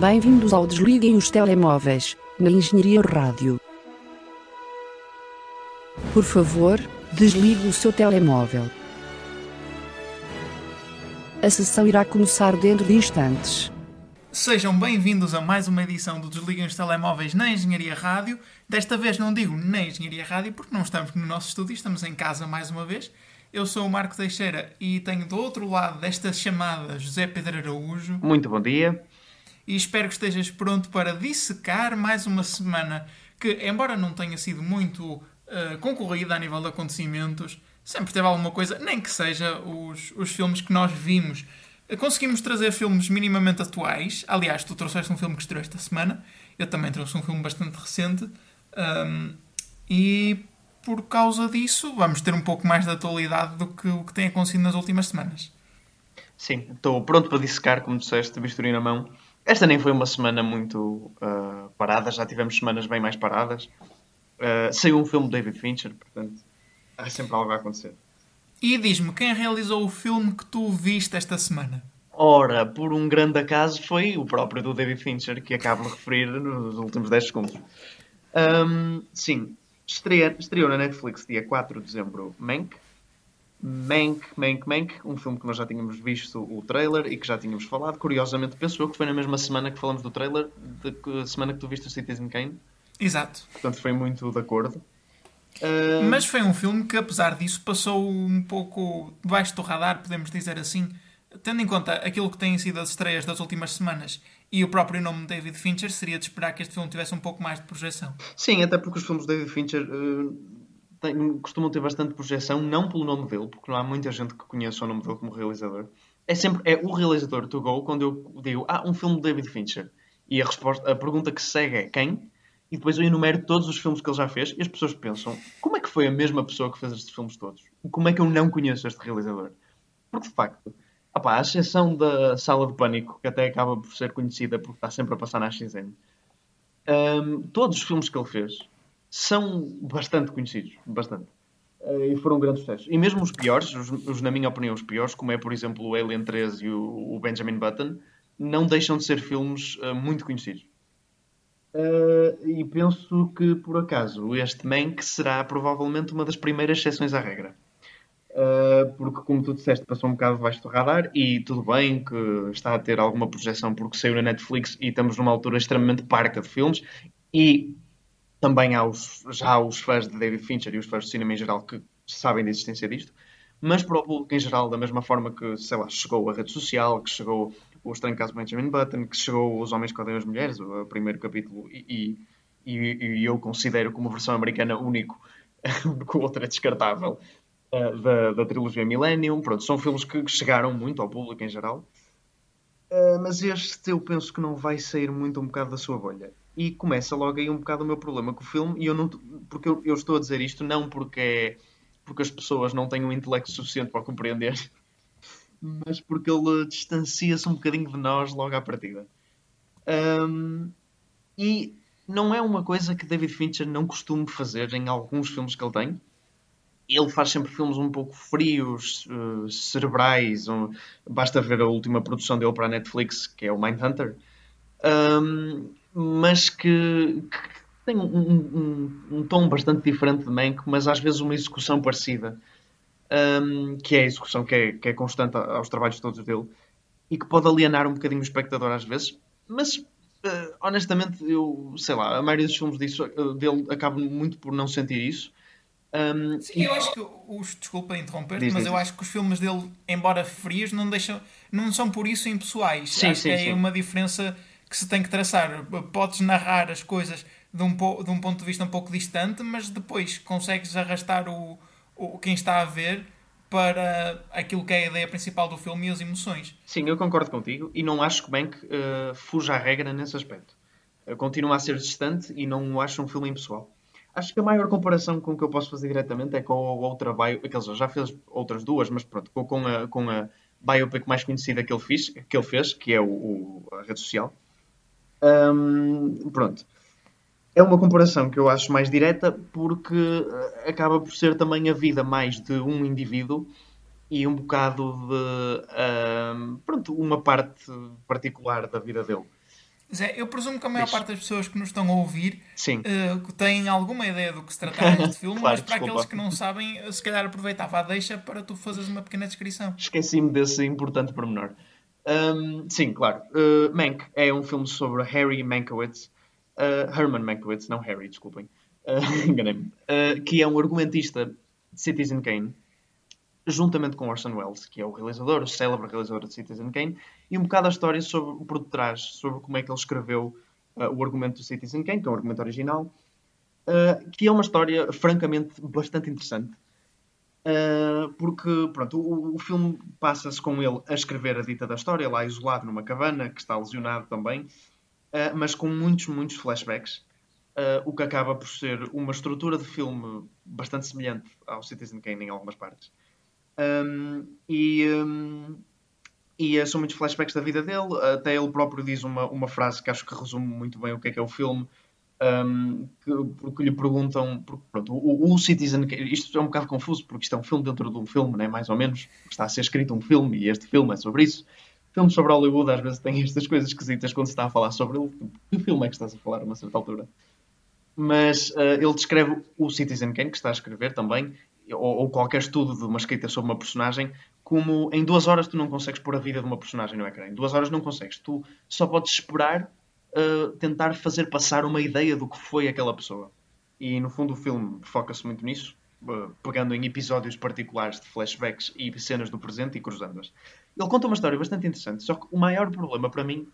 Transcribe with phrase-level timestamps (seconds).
[0.00, 3.58] Bem-vindos ao Desliguem os Telemóveis, na Engenharia Rádio.
[6.12, 6.78] Por favor,
[7.14, 8.70] desligue o seu telemóvel.
[11.42, 13.72] A sessão irá começar dentro de instantes.
[14.30, 18.38] Sejam bem-vindos a mais uma edição do Desliguem os Telemóveis na Engenharia Rádio.
[18.68, 22.14] Desta vez não digo na Engenharia Rádio porque não estamos no nosso estúdio, estamos em
[22.14, 23.10] casa mais uma vez.
[23.50, 28.20] Eu sou o Marco Teixeira e tenho do outro lado desta chamada José Pedro Araújo.
[28.22, 29.02] Muito bom dia.
[29.66, 33.06] E espero que estejas pronto para dissecar mais uma semana
[33.38, 38.50] que, embora não tenha sido muito uh, concorrida a nível de acontecimentos, sempre teve alguma
[38.50, 41.44] coisa, nem que seja os, os filmes que nós vimos.
[41.98, 44.24] Conseguimos trazer filmes minimamente atuais.
[44.26, 46.24] Aliás, tu trouxeste um filme que estreou esta semana.
[46.58, 48.28] Eu também trouxe um filme bastante recente.
[48.76, 49.34] Um,
[49.88, 50.44] e
[50.84, 54.26] por causa disso, vamos ter um pouco mais de atualidade do que o que tem
[54.26, 55.52] acontecido nas últimas semanas.
[56.36, 59.08] Sim, estou pronto para dissecar, como disseste, bisturi na mão.
[59.46, 63.70] Esta nem foi uma semana muito uh, parada, já tivemos semanas bem mais paradas.
[64.38, 66.42] Uh, saiu um filme de David Fincher, portanto,
[66.98, 67.94] há sempre algo a acontecer.
[68.60, 71.84] E diz-me, quem realizou o filme que tu viste esta semana?
[72.10, 76.26] Ora, por um grande acaso, foi o próprio do David Fincher, que acabo de referir
[76.26, 77.54] nos últimos 10 segundos.
[78.34, 79.54] Um, sim,
[79.86, 82.74] estreia, estreou na Netflix dia 4 de dezembro Mank,
[83.62, 87.38] Mank, Mank, Mank, um filme que nós já tínhamos visto o trailer e que já
[87.38, 87.98] tínhamos falado.
[87.98, 90.48] Curiosamente, penso eu que foi na mesma semana que falamos do trailer,
[90.82, 92.58] da semana que tu viste o Citizen Kane.
[93.00, 93.42] Exato.
[93.52, 94.80] Portanto, foi muito de acordo.
[95.56, 96.04] Uh...
[96.08, 100.58] Mas foi um filme que, apesar disso, passou um pouco debaixo do radar, podemos dizer
[100.58, 100.88] assim.
[101.42, 105.00] Tendo em conta aquilo que têm sido as estreias das últimas semanas e o próprio
[105.02, 107.66] nome de David Fincher, seria de esperar que este filme tivesse um pouco mais de
[107.66, 108.14] projeção.
[108.36, 110.38] Sim, até porque os filmes de David Fincher uh,
[111.00, 114.44] tem, costumam ter bastante projeção, não pelo nome dele, porque não há muita gente que
[114.44, 115.86] conheça o nome dele como realizador.
[116.26, 119.48] É sempre é o realizador to go quando eu digo, ah, um filme de David
[119.48, 119.90] Fincher.
[120.28, 122.30] E a, resposta, a pergunta que segue é quem?
[122.70, 125.36] E depois eu enumero todos os filmes que ele já fez e as pessoas pensam,
[125.60, 127.62] como é que foi a mesma pessoa que fez estes filmes todos?
[127.90, 129.52] Como é que eu não conheço este realizador?
[130.10, 130.74] Porque de facto,
[131.14, 134.90] opa, a exceção da Sala de Pânico, que até acaba por ser conhecida porque está
[134.90, 135.92] sempre a passar na XN,
[136.88, 138.58] um, todos os filmes que ele fez
[139.16, 140.74] são bastante conhecidos.
[140.84, 141.24] Bastante.
[141.80, 142.86] Uh, e foram grandes sucessos.
[142.90, 145.86] E mesmo os piores, os, os, na minha opinião, os piores, como é, por exemplo,
[145.86, 147.96] o Alien 13 e o, o Benjamin Button,
[148.38, 150.66] não deixam de ser filmes uh, muito conhecidos.
[151.72, 157.20] Uh, e penso que, por acaso, este Mank será provavelmente uma das primeiras exceções à
[157.20, 157.56] regra.
[158.32, 162.50] Uh, porque, como tu disseste, passou um bocado debaixo do radar e tudo bem que
[162.52, 166.42] está a ter alguma projeção porque saiu na Netflix e estamos numa altura extremamente parca
[166.42, 166.82] de filmes
[167.32, 167.74] e
[168.40, 171.32] também há os, já há os fãs de David Fincher e os fãs de cinema
[171.32, 173.12] em geral que sabem da existência disto,
[173.60, 176.52] mas para o público em geral, da mesma forma que, sei lá, chegou a rede
[176.52, 180.24] social, que chegou o Estranho Caso Benjamin Button, que chegou Os Homens que Odeiam as
[180.24, 182.18] Mulheres, o primeiro capítulo, e,
[182.66, 185.18] e, e eu considero como versão americana único,
[186.06, 187.18] com outra é descartável,
[187.72, 189.40] uh, da, da trilogia Millennium.
[189.40, 191.84] Pronto, são filmes que chegaram muito ao público em geral.
[192.90, 196.32] Uh, mas este eu penso que não vai sair muito um bocado da sua bolha
[196.56, 199.08] e começa logo aí um bocado o meu problema com o filme e eu não
[199.48, 201.58] porque eu, eu, estou a dizer isto não porque é,
[202.04, 204.58] porque as pessoas não têm um intelecto suficiente para compreender
[205.60, 209.06] mas porque ele distancia-se um bocadinho de nós logo à partida
[210.28, 210.70] um,
[211.36, 211.74] e
[212.08, 215.72] não é uma coisa que David Fincher não costume fazer em alguns filmes que ele
[215.72, 216.00] tem
[216.88, 220.46] ele faz sempre filmes um pouco frios, uh, cerebrais.
[220.46, 220.72] Um,
[221.08, 224.16] basta ver a última produção dele para a Netflix, que é o Mindhunter.
[224.84, 227.38] Um, mas que, que
[227.86, 232.38] tem um, um, um, tom bastante diferente de Mank, mas às vezes uma execução parecida,
[233.42, 236.44] um, que é a execução que é, que é constante aos trabalhos todos dele
[237.10, 239.18] e que pode alienar um bocadinho o espectador às vezes,
[239.48, 244.36] mas uh, honestamente, eu sei lá, a maioria dos filmes disso, uh, dele acaba muito
[244.36, 245.32] por não sentir isso.
[245.94, 246.64] Um, Sim, e...
[246.64, 248.66] eu acho que os desculpa interromper, mas diz.
[248.66, 252.92] eu acho que os filmes dele, embora frios, não deixam, não são por isso impessoais.
[252.92, 253.52] Sim, acho sim, que é sim.
[253.54, 254.36] uma diferença
[254.68, 255.64] que se tem que traçar.
[255.92, 259.70] Podes narrar as coisas de um, de um ponto de vista um pouco distante, mas
[259.70, 261.58] depois consegues arrastar o,
[261.94, 263.06] o, quem está a ver
[263.48, 266.58] para aquilo que é a ideia principal do filme e as emoções.
[266.66, 270.56] Sim, eu concordo contigo e não acho que que uh, fuja a regra nesse aspecto.
[271.06, 273.70] Uh, continua a ser distante e não o acho um filme impessoal.
[274.14, 277.12] Acho que a maior comparação com que eu posso fazer diretamente é com a outra
[277.12, 280.28] bio, aqueles já fez outras duas, mas pronto, com a, com a
[280.60, 284.00] biopic mais conhecida que ele, fez, que ele fez, que é o, o a rede
[284.00, 284.32] social,
[285.22, 286.64] um, pronto.
[287.54, 289.94] É uma comparação que eu acho mais direta porque
[290.64, 293.46] eh, acaba por ser também a vida mais de um indivíduo
[294.10, 297.64] e um bocado de um, pronto, uma parte
[298.06, 299.24] particular da vida dele.
[299.94, 302.82] Zé, eu presumo que a maior parte das pessoas que nos estão a ouvir Sim.
[303.24, 305.92] que têm alguma ideia do que se tratava este filme, Claro, mas para desculpa.
[305.92, 309.26] aqueles que não sabem, eh, se calhar aproveitava a deixa para tu fazeres uma pequena
[309.26, 309.72] descrição.
[309.78, 311.50] Esqueci-me desse importante pormenor.
[312.06, 313.22] Um, sim, claro.
[313.34, 316.10] Uh, Mank é um filme sobre Harry Mankiewicz.
[316.56, 318.48] uh, Herman Mankiewicz, não Harry, desculpem.
[318.84, 319.72] Uh, Enganei-me.
[319.90, 321.36] Uh, que é um argumentista de
[321.74, 322.54] Citizen Kane,
[323.46, 326.96] juntamente com Orson Welles, que é o realizador, o célebre realizador de Citizen Kane,
[327.30, 330.36] e um bocado a história sobre, por detrás, sobre como é que ele escreveu
[330.74, 332.92] o argumento do Citizen Kane, que é o argumento original,
[334.12, 336.50] que é uma história, francamente, bastante interessante.
[337.46, 342.08] Uh, porque pronto, o, o filme passa-se com ele a escrever a dita da história,
[342.08, 347.04] lá isolado numa cabana, que está lesionado também, uh, mas com muitos, muitos flashbacks,
[347.56, 352.24] uh, o que acaba por ser uma estrutura de filme bastante semelhante ao Citizen Kane
[352.24, 352.90] em algumas partes.
[353.56, 355.56] Um, e, um,
[356.36, 359.80] e uh, são muitos flashbacks da vida dele, até ele próprio diz uma, uma frase
[359.80, 361.68] que acho que resume muito bem o que é que é o filme,
[362.22, 364.42] um, que, porque lhe perguntam.
[364.44, 365.86] Porque, pronto, o, o Citizen.
[366.10, 368.48] Isto é um bocado confuso, porque isto é um filme dentro de um filme, né,
[368.48, 369.08] mais ou menos.
[369.30, 371.44] Está a ser escrito um filme e este filme é sobre isso.
[371.92, 374.98] Filmes sobre Hollywood às vezes têm estas coisas esquisitas quando se está a falar sobre
[374.98, 375.10] ele.
[375.50, 377.08] Que filme é que estás a falar a uma certa altura?
[377.94, 381.32] Mas uh, ele descreve o Citizen Kane, que está a escrever também,
[381.72, 384.12] ou, ou, qualquer estudo de uma escrita sobre uma personagem,
[384.44, 387.26] como em duas horas tu não consegues pôr a vida de uma personagem no ecrã.
[387.26, 388.18] Em duas horas não consegues.
[388.18, 389.72] Tu só podes esperar
[390.58, 393.30] Tentar fazer passar uma ideia do que foi aquela pessoa.
[393.78, 398.72] E no fundo o filme foca-se muito nisso, uh, pegando em episódios particulares de flashbacks
[398.76, 400.32] e cenas do presente e cruzando-as.
[400.78, 403.46] Ele conta uma história bastante interessante, só que o maior problema para mim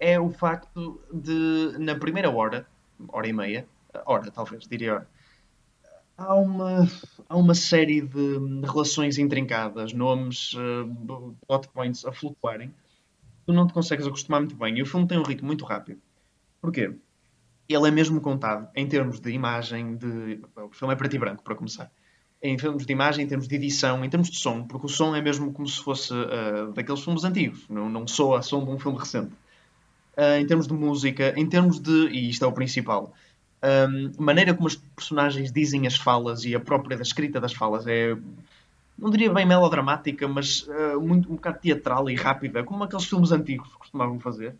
[0.00, 2.66] é o facto de, na primeira hora,
[3.08, 3.66] hora e meia,
[4.06, 5.08] hora talvez, diria hora,
[6.16, 6.88] há uma,
[7.28, 12.72] há uma série de relações intrincadas, nomes, uh, plot points a flutuarem
[13.48, 14.76] tu não te consegues acostumar muito bem.
[14.76, 15.98] E o filme tem um ritmo muito rápido.
[16.60, 16.94] Porquê?
[17.66, 20.42] Ele é mesmo contado em termos de imagem, de...
[20.54, 21.90] o filme é preto e branco, para começar.
[22.42, 25.16] Em termos de imagem, em termos de edição, em termos de som, porque o som
[25.16, 28.78] é mesmo como se fosse uh, daqueles filmes antigos, não, não soa som de um
[28.78, 29.32] filme recente.
[30.14, 33.14] Uh, em termos de música, em termos de, e isto é o principal,
[33.90, 37.86] um, maneira como os personagens dizem as falas e a própria da escrita das falas
[37.86, 38.14] é
[38.98, 43.30] não diria bem melodramática, mas uh, muito, um bocado teatral e rápida, como aqueles filmes
[43.30, 44.56] antigos costumavam fazer.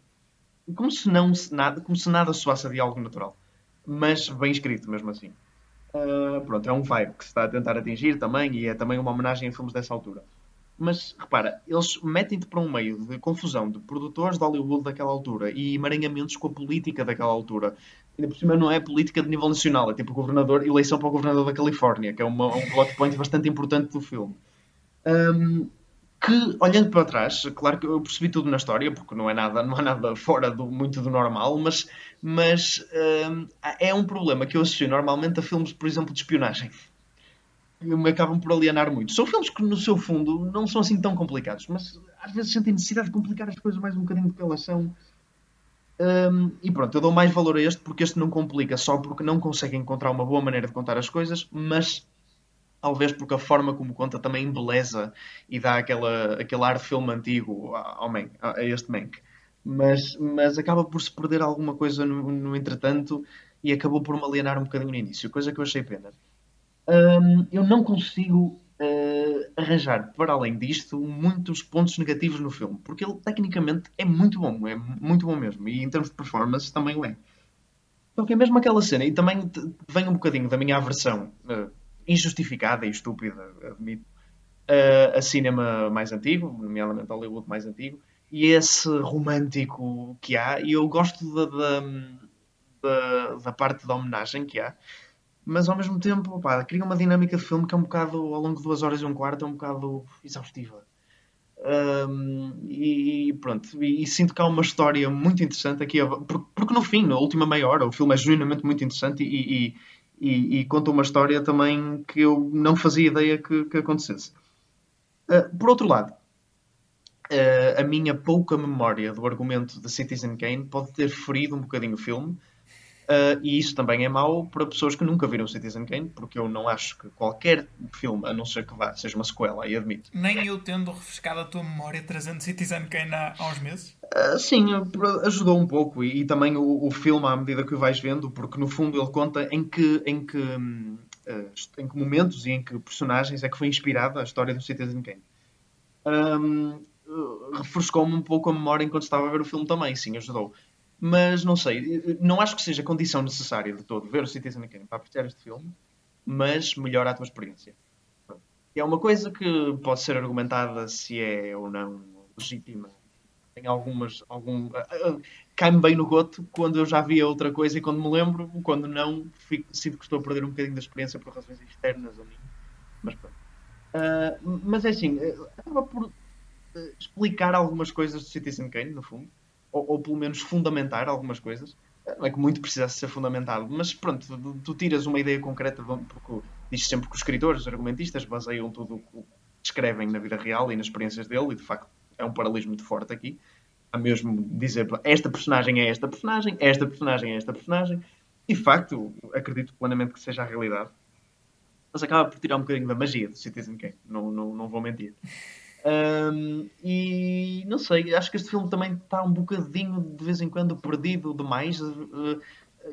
[0.74, 3.36] Como se, não, se nada, como se nada soasse de algo natural.
[3.84, 5.32] Mas bem escrito, mesmo assim.
[5.92, 8.98] Uh, pronto, é um vibe que se está a tentar atingir também, e é também
[8.98, 10.22] uma homenagem a filmes dessa altura.
[10.78, 15.50] Mas, repara, eles metem-te para um meio de confusão de produtores de Hollywood daquela altura
[15.50, 17.74] e emaranhamentos com a política daquela altura.
[18.18, 21.10] Ainda por cima não é política de nível nacional, é tipo governador, eleição para o
[21.12, 24.34] governador da Califórnia, que é uma, um plot point bastante importante do filme.
[25.06, 25.68] Um,
[26.20, 29.62] que, olhando para trás, claro que eu percebi tudo na história, porque não é nada,
[29.62, 31.88] não é nada fora do, muito do normal, mas,
[32.20, 32.84] mas
[33.30, 33.46] um,
[33.78, 36.70] é um problema que eu associo normalmente a filmes, por exemplo, de espionagem
[37.80, 39.12] me acabam por alienar muito.
[39.12, 42.72] São filmes que, no seu fundo, não são assim tão complicados, mas às vezes sentem
[42.72, 44.94] necessidade de complicar as coisas mais um bocadinho do que elas são.
[46.00, 49.22] Um, e pronto, eu dou mais valor a este porque este não complica só porque
[49.22, 52.06] não consegue encontrar uma boa maneira de contar as coisas, mas
[52.80, 55.12] talvez porque a forma como conta também embeleza
[55.48, 59.18] e dá aquela, aquele ar de filme antigo ao a este Mank.
[59.64, 63.24] Mas, mas acaba por se perder alguma coisa no, no entretanto
[63.62, 66.12] e acabou por me alienar um bocadinho no início, coisa que eu achei pena.
[66.88, 73.04] Um, eu não consigo uh, arranjar, para além disto, muitos pontos negativos no filme, porque
[73.04, 76.96] ele tecnicamente é muito bom, é muito bom mesmo, e em termos de performance também
[76.96, 77.16] o é.
[78.14, 79.50] Só que é mesmo aquela cena, e também
[79.88, 81.70] vem um bocadinho da minha aversão uh,
[82.06, 84.04] injustificada e estúpida, admito,
[84.68, 90.72] uh, a cinema mais antigo, nomeadamente Hollywood mais antigo, e esse romântico que há, e
[90.72, 91.80] eu gosto da, da,
[92.82, 94.74] da, da parte da homenagem que há
[95.48, 98.40] mas ao mesmo tempo pá, cria uma dinâmica de filme que é um bocado, ao
[98.42, 100.84] longo de duas horas e um quarto, é um bocado exaustiva.
[102.06, 106.74] Um, e, pronto, e, e, sinto que há uma história muito interessante aqui, porque, porque,
[106.74, 109.74] no fim, na última meia hora, o filme é genuinamente muito interessante e,
[110.20, 114.32] e, e conta uma história também que eu não fazia ideia que, que acontecesse.
[115.30, 120.92] Uh, por outro lado, uh, a minha pouca memória do argumento de Citizen Kane pode
[120.92, 122.36] ter ferido um bocadinho o filme
[123.08, 126.46] Uh, e isso também é mau para pessoas que nunca viram Citizen Kane, porque eu
[126.46, 130.10] não acho que qualquer filme, a não ser que vá, seja uma sequela, aí admito.
[130.12, 133.96] Nem eu tendo refrescado a tua memória trazendo Citizen Kane há, há uns meses?
[134.14, 134.66] Uh, sim,
[135.24, 136.04] ajudou um pouco.
[136.04, 139.00] E, e também o, o, filme, à medida que o vais vendo, porque no fundo
[139.00, 143.48] ele conta em que, em que, uh, em que momentos e em que personagens é
[143.48, 145.22] que foi inspirada a história do Citizen Kane.
[146.04, 146.84] Um,
[147.54, 150.52] refrescou-me um pouco a memória enquanto estava a ver o filme também, sim, ajudou.
[151.00, 154.84] Mas não sei, não acho que seja condição necessária de todo ver o Citizen Kane
[154.84, 155.72] para apreciar este filme,
[156.26, 157.74] mas melhora a tua experiência.
[158.74, 162.04] É uma coisa que pode ser argumentada se é ou não
[162.36, 162.90] legítima.
[163.54, 164.22] Tem algumas.
[164.28, 165.22] Algum, uh,
[165.56, 168.86] Cai-me bem no goto quando eu já via outra coisa e quando me lembro, quando
[168.86, 172.24] não, fico, sinto que estou a perder um bocadinho da experiência por razões externas a
[172.24, 172.36] mim.
[173.02, 173.34] Mas pronto.
[173.94, 175.18] Uh, mas é assim,
[175.56, 176.12] acaba por
[177.00, 179.28] explicar algumas coisas do Citizen Kane, no fundo
[179.72, 181.76] ou, ou pelo menos fundamentar algumas coisas.
[182.18, 185.82] Não é que muito precisasse ser fundamentado, mas pronto, tu, tu tiras uma ideia concreta,
[185.82, 189.28] porque diz sempre que os escritores, os argumentistas, baseiam tudo o que
[189.62, 192.84] escrevem na vida real e nas experiências dele, e de facto é um paralelismo muito
[192.84, 193.38] forte aqui.
[193.92, 198.02] Há mesmo dizer esta personagem é esta personagem, esta personagem é esta personagem,
[198.46, 200.90] e de facto acredito plenamente que seja a realidade.
[201.92, 204.80] Mas acaba por tirar um bocadinho da magia do Citizen Kane, não, não, não vou
[204.80, 205.14] mentir.
[205.84, 210.48] Um, e não sei, acho que este filme também está um bocadinho de vez em
[210.48, 212.40] quando perdido demais, uh,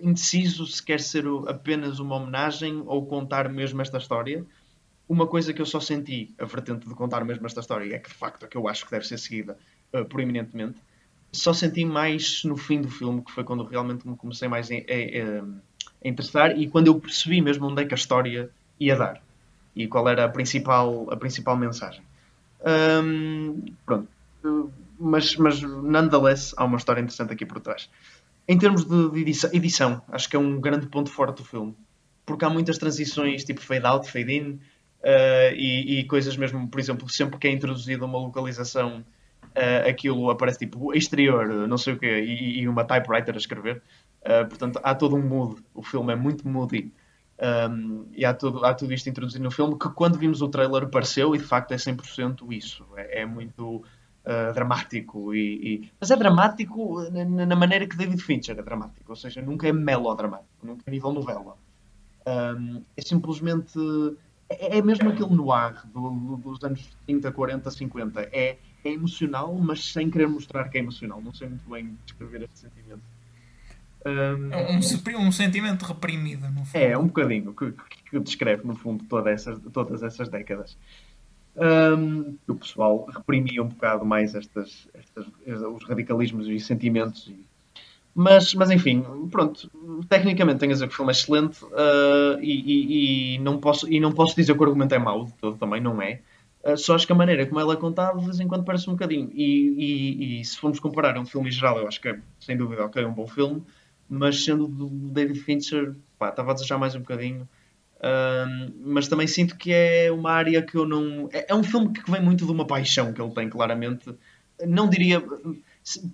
[0.02, 4.46] indeciso se quer ser apenas uma homenagem ou contar mesmo esta história.
[5.08, 8.10] Uma coisa que eu só senti, a vertente de contar mesmo esta história, é que
[8.10, 9.58] de facto é que eu acho que deve ser seguida
[9.94, 10.80] uh, proeminentemente.
[11.32, 14.76] Só senti mais no fim do filme, que foi quando realmente me comecei mais a,
[14.76, 18.50] a, a interessar e quando eu percebi mesmo onde é que a história
[18.80, 19.22] ia dar
[19.76, 22.02] e qual era a principal, a principal mensagem.
[22.66, 24.08] Um, pronto.
[25.00, 27.90] Mas, mas, nonetheless, há uma história interessante aqui por trás.
[28.48, 29.20] Em termos de
[29.54, 31.76] edição, acho que é um grande ponto forte do filme.
[32.26, 36.80] Porque há muitas transições, tipo fade out, fade in, uh, e, e, coisas mesmo, por
[36.80, 39.06] exemplo, sempre que é introduzida uma localização,
[39.44, 43.82] uh, aquilo aparece tipo exterior, não sei o quê, e, e uma typewriter a escrever.
[44.22, 45.62] Uh, portanto, há todo um mood.
[45.74, 46.92] O filme é muito moody.
[47.38, 50.88] Um, e há tudo, há tudo isto introduzido no filme que quando vimos o trailer
[50.88, 52.86] pareceu e de facto é 100% isso.
[52.96, 53.84] É, é muito
[54.26, 55.34] uh, dramático.
[55.34, 59.12] E, e, Mas é dramático na, na, maneira que David Fincher é dramático.
[59.12, 61.58] Ou seja, nunca é melodramático, nunca é nível novela.
[62.28, 63.78] Um, é simplesmente.
[64.48, 68.22] É, é mesmo aquele noir do, do, dos anos 30, 40, 50.
[68.32, 71.22] É, é emocional, mas sem querer mostrar que é emocional.
[71.22, 73.02] Não sei muito bem descrever este sentimento.
[74.06, 76.82] Um, um, um, sentimento reprimido, no fundo.
[76.82, 77.74] É, um bocadinho, que,
[78.10, 80.78] que descreve, no fundo, todas essas, todas essas décadas.
[81.56, 87.28] Um, o pessoal reprimia um bocado mais estas, estas, os radicalismos e sentimentos.
[87.28, 87.48] E...
[88.14, 89.72] Mas, mas, enfim, pronto.
[90.08, 93.92] Tecnicamente tenho a dizer que o filme é excelente uh, e, e, e, não posso,
[93.92, 96.22] e não posso dizer que o argumento é mau de todo, também não é.
[96.64, 98.88] Uh, só acho que a maneira como ela é contada de vez em quando parece
[98.88, 99.32] um bocadinho.
[99.34, 102.86] E, e, se formos comparar um filme em geral, eu acho que é, sem dúvida,
[102.86, 103.64] ok, é um bom filme
[104.10, 107.48] mas sendo do David Fincher, pá, estava a desejar mais um bocadinho.
[108.80, 111.30] mas também sinto que é uma área que eu não.
[111.32, 114.14] É, é, um filme que vem muito de uma paixão que ele tem, claramente.
[114.66, 115.22] Não diria.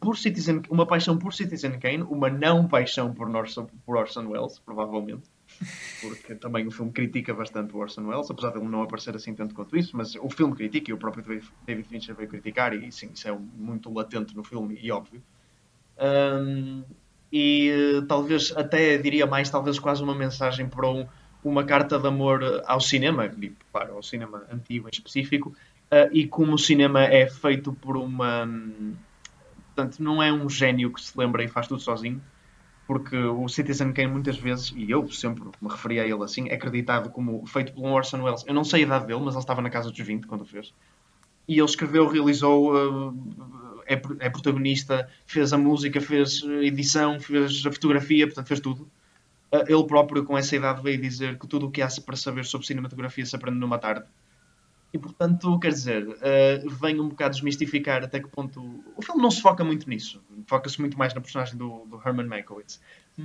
[0.01, 4.59] Por Citizen, uma paixão por Citizen Kane, uma não paixão por Orson, por Orson Welles,
[4.59, 5.29] provavelmente.
[6.01, 9.33] Porque também o filme critica bastante o Orson Welles, apesar de ele não aparecer assim
[9.33, 12.91] tanto quanto isso, mas o filme critica e o próprio David Fincher veio criticar, e
[12.91, 15.21] sim, isso é muito latente no filme e óbvio.
[15.99, 16.83] Um,
[17.31, 21.07] e uh, talvez até diria mais, talvez quase uma mensagem para um,
[21.43, 23.29] uma carta de amor ao cinema,
[23.71, 25.55] claro, ao cinema antigo em específico,
[25.91, 28.47] uh, e como o cinema é feito por uma.
[29.73, 32.21] Portanto, não é um gênio que se lembra e faz tudo sozinho,
[32.85, 36.55] porque o Citizen Kane muitas vezes, e eu sempre me referi a ele assim, é
[36.55, 38.43] acreditado como feito por um Orson Welles.
[38.45, 40.45] Eu não sei a idade dele, mas ele estava na casa dos 20 quando o
[40.45, 40.73] fez.
[41.47, 47.65] E ele escreveu, realizou, uh, é, é, protagonista, fez a música, fez a edição, fez
[47.65, 48.83] a fotografia, portanto fez tudo.
[49.51, 52.45] Uh, ele próprio, com essa idade, veio dizer que tudo o que há para saber
[52.45, 54.05] sobre cinematografia se aprende numa tarde.
[54.93, 58.61] E portanto, quer dizer, uh, vem um bocado desmistificar até que ponto.
[58.95, 62.27] O filme não se foca muito nisso, foca-se muito mais na personagem do, do Herman
[62.27, 62.79] Mankiewicz.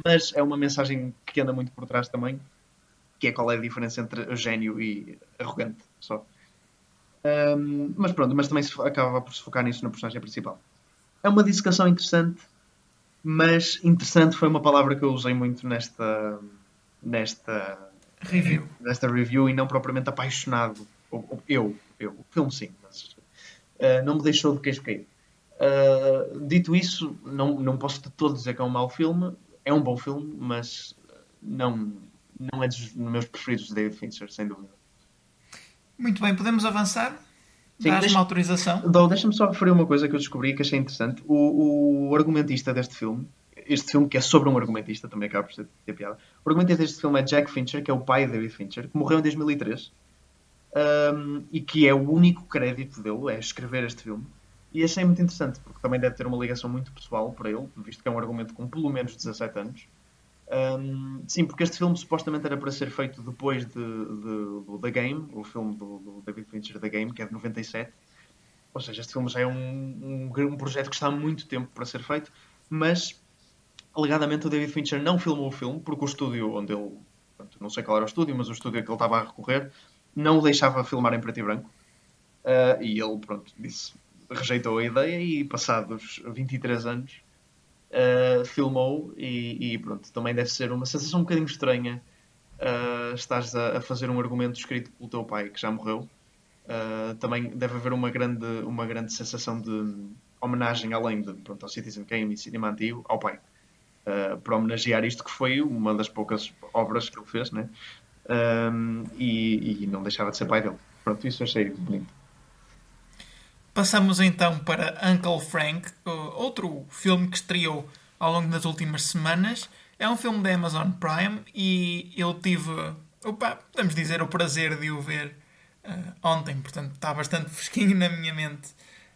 [0.04, 2.40] Mas é uma mensagem que anda muito por trás também,
[3.20, 6.26] que é qual é a diferença entre gênio e arrogante, só.
[7.26, 10.61] Um, mas pronto, mas também se, acaba por se focar nisso na personagem principal.
[11.23, 12.40] É uma dissecação interessante,
[13.25, 16.38] mas interessante foi uma palavra que eu usei muito nesta
[17.02, 17.78] nesta
[18.21, 20.87] review, nesta review e não propriamente apaixonado.
[21.49, 23.16] Eu, eu, o filme sim, mas
[23.78, 25.06] uh, não me deixou de queixo cair.
[25.56, 29.35] Uh, dito isso, não, não posso de todo dizer que é um mau filme.
[29.64, 30.95] É um bom filme, mas
[31.42, 31.92] não,
[32.38, 34.75] não é dos meus preferidos de David Fincher, sem dúvida.
[35.99, 37.17] Muito bem, podemos avançar?
[37.79, 38.83] Dás uma autorização?
[39.09, 41.23] Deixa-me só referir uma coisa que eu descobri que achei interessante.
[41.26, 45.55] O, o, argumentista deste filme, este filme que é sobre um argumentista, também acaba por
[45.55, 46.17] ser ter piada.
[46.45, 48.97] O argumentista deste filme é Jack Fincher, que é o pai de David Fincher, que
[48.97, 49.93] morreu em 2003
[50.76, 54.25] um, e que é o único crédito dele, é escrever este filme.
[54.73, 58.03] e achei muito interessante, porque também deve ter uma ligação muito pessoal para ele, visto
[58.03, 59.88] que é um argumento com pelo menos 17 anos.
[60.49, 64.91] Um, sim, porque este filme supostamente era para ser feito depois de, de, do The
[64.91, 67.93] Game, o filme do, do, David Fincher The Game, que é de 97.
[68.73, 71.69] Ou seja, este filme já é um, um, um, projeto que está há muito tempo
[71.75, 72.31] para ser feito,
[72.71, 73.21] mas
[73.95, 76.93] alegadamente o David Fincher não filmou o filme, porque o estúdio onde ele.
[77.37, 79.25] Portanto, não sei qual era o estúdio, mas o estúdio a que ele estava a
[79.25, 79.71] recorrer
[80.15, 81.71] não o deixava filmar em preto e branco.
[82.45, 83.95] Uh, e ele, pronto, disse,
[84.31, 87.25] rejeitou a ideia e passados 23 anos
[87.90, 92.02] uh, filmou e, e, pronto, também deve ser uma sensação um bocadinho estranha
[92.61, 96.09] uh, estás a, a, fazer um argumento escrito pelo teu pai que já morreu.
[96.64, 99.95] Uh, também deve haver uma grande, uma grande sensação de
[100.40, 103.38] homenagem além de, pronto, ao Citizen Kane e cinema antigo, ao pai.
[104.07, 107.69] Uh, para homenagear isto que foi uma das poucas obras que ele fez, né?
[108.28, 110.76] Um, e, e, não deixava de ser pai dele.
[111.05, 112.12] Pronto, isso achei bonito.
[113.76, 115.90] Passamos então para Uncle Frank,
[116.37, 117.87] outro filme que estreou
[118.18, 119.68] ao longo das últimas semanas.
[119.99, 122.73] É um filme da Amazon Prime e eu tive,
[123.23, 125.37] opa, podemos dizer, o prazer de o ver
[125.85, 128.71] uh, ontem, portanto está bastante fresquinho na minha mente.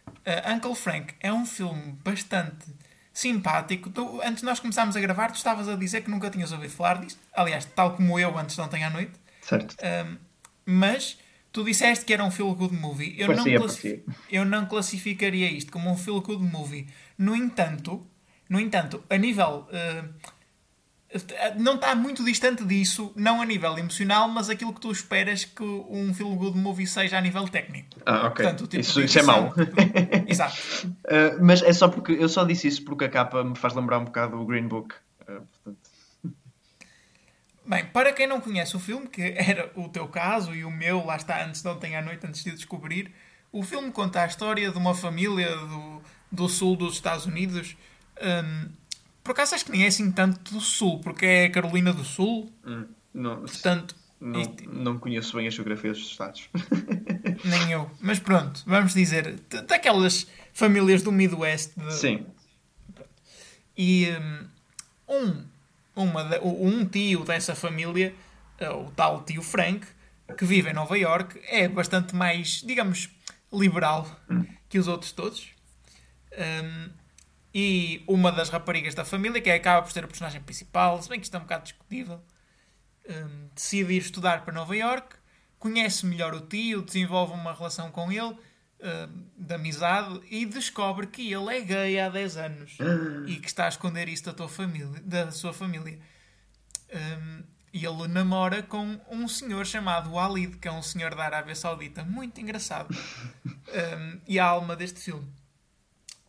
[0.07, 2.67] Uh, Uncle Frank é um filme bastante
[3.11, 3.89] simpático.
[3.89, 6.71] Tu, antes de nós começarmos a gravar, tu estavas a dizer que nunca tinhas ouvido
[6.71, 7.19] falar disto.
[7.33, 9.13] Aliás, tal como eu antes de ontem à noite.
[9.41, 9.71] Certo.
[9.71, 10.19] Uh,
[10.67, 11.17] mas
[11.51, 13.15] Tu disseste que era um feel good movie.
[13.17, 16.87] Eu, parecia, não, eu não classificaria isto como um feel good movie.
[17.17, 18.07] No entanto,
[18.49, 19.67] no entanto, a nível.
[19.69, 20.41] Uh,
[21.57, 25.63] não está muito distante disso, não a nível emocional, mas aquilo que tu esperas que
[25.63, 27.89] um feel good movie seja a nível técnico.
[28.05, 28.45] Ah, ok.
[28.45, 29.53] Portanto, tipo isso, isso é mau.
[30.27, 30.55] Exato.
[30.85, 33.99] Uh, mas é só porque eu só disse isso porque a capa me faz lembrar
[33.99, 34.95] um bocado o Green Book.
[35.21, 35.90] Uh, portanto...
[37.65, 41.05] Bem, para quem não conhece o filme, que era o teu caso e o meu,
[41.05, 43.11] lá está, antes de ontem à noite, antes de descobrir,
[43.51, 46.01] o filme conta a história de uma família do,
[46.31, 47.75] do sul dos Estados Unidos.
[48.21, 48.69] Um,
[49.23, 52.03] por acaso acho que nem é assim tanto do sul, porque é a Carolina do
[52.03, 52.51] Sul.
[52.65, 54.73] Hum, não, Portanto, não, isto...
[54.73, 56.49] não conheço bem a geografia dos Estados.
[57.45, 57.91] nem eu.
[57.99, 61.73] Mas pronto, vamos dizer, daquelas famílias do Midwest.
[61.77, 61.93] De...
[61.93, 62.25] Sim.
[63.77, 64.07] E
[65.07, 65.43] um,
[65.95, 68.13] uma, um tio dessa família,
[68.57, 69.85] eh, o tal tio Frank,
[70.37, 73.09] que vive em Nova York, é bastante mais, digamos,
[73.51, 74.07] liberal
[74.69, 75.49] que os outros todos.
[76.31, 76.89] Um,
[77.53, 81.19] e uma das raparigas da família, que acaba por ser a personagem principal, se bem
[81.19, 82.21] que isto é um bocado discutível,
[83.09, 85.17] um, decide ir estudar para Nova York,
[85.59, 88.35] conhece melhor o tio, desenvolve uma relação com ele
[88.81, 92.77] uh, de amizade e descobre que ele é gay há 10 anos
[93.27, 95.99] e que está a esconder isso da, tua família, da sua família.
[96.93, 101.55] Um, e ele namora com um senhor chamado Walid, que é um senhor da Arábia
[101.55, 102.93] Saudita, muito engraçado.
[103.45, 105.25] Um, e a alma deste filme.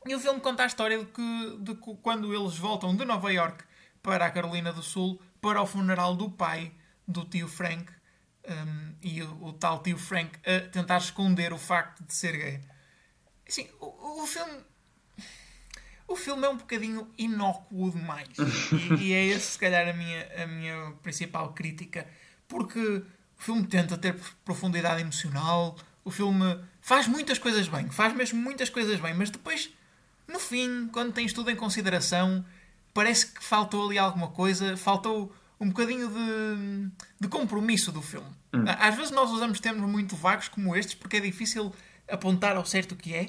[0.06, 3.32] E o filme conta a história de que, de que quando eles voltam de Nova
[3.32, 3.64] York
[4.02, 6.72] para a Carolina do Sul para o funeral do pai
[7.06, 7.92] do tio Frank,
[8.48, 12.60] um, e o, o, tal tio Frank a tentar esconder o facto de ser gay.
[13.48, 14.60] Assim, o, o filme.
[16.08, 18.28] O filme é um bocadinho inócuo demais.
[18.98, 22.06] e, e, é esse, se calhar, a minha, a minha principal crítica.
[22.46, 28.40] Porque o filme tenta ter profundidade emocional, o filme faz muitas coisas bem, faz mesmo
[28.40, 29.70] muitas coisas bem, mas depois,
[30.28, 32.44] no fim, quando tens tudo em consideração,
[32.92, 38.26] parece que faltou ali alguma coisa, faltou um bocadinho de, de compromisso do filme.
[38.52, 38.64] Hum.
[38.66, 41.72] Às vezes nós usamos termos muito vagos como estes porque é difícil
[42.10, 43.28] apontar ao certo o que é.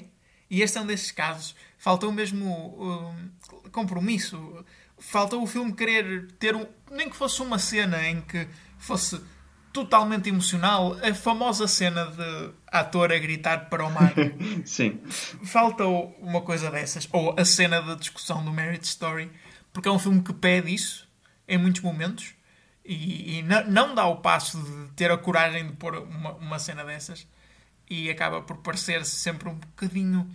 [0.50, 1.54] E este é um desses casos.
[1.78, 4.64] Faltou mesmo um, compromisso.
[4.98, 6.66] Faltou o filme querer ter um.
[6.90, 9.20] Nem que fosse uma cena em que fosse
[9.72, 10.98] totalmente emocional.
[11.04, 14.12] A famosa cena de ator a gritar para o mar.
[14.66, 15.00] Sim.
[15.44, 17.08] Faltou uma coisa dessas.
[17.12, 19.30] Ou a cena da discussão do Marriage Story.
[19.72, 21.03] Porque é um filme que pede isso
[21.46, 22.34] em muitos momentos
[22.84, 26.84] e, e não, dá o passo de ter a coragem de pôr uma, uma cena
[26.84, 27.26] dessas
[27.88, 30.30] e acaba por parecer sempre um bocadinho.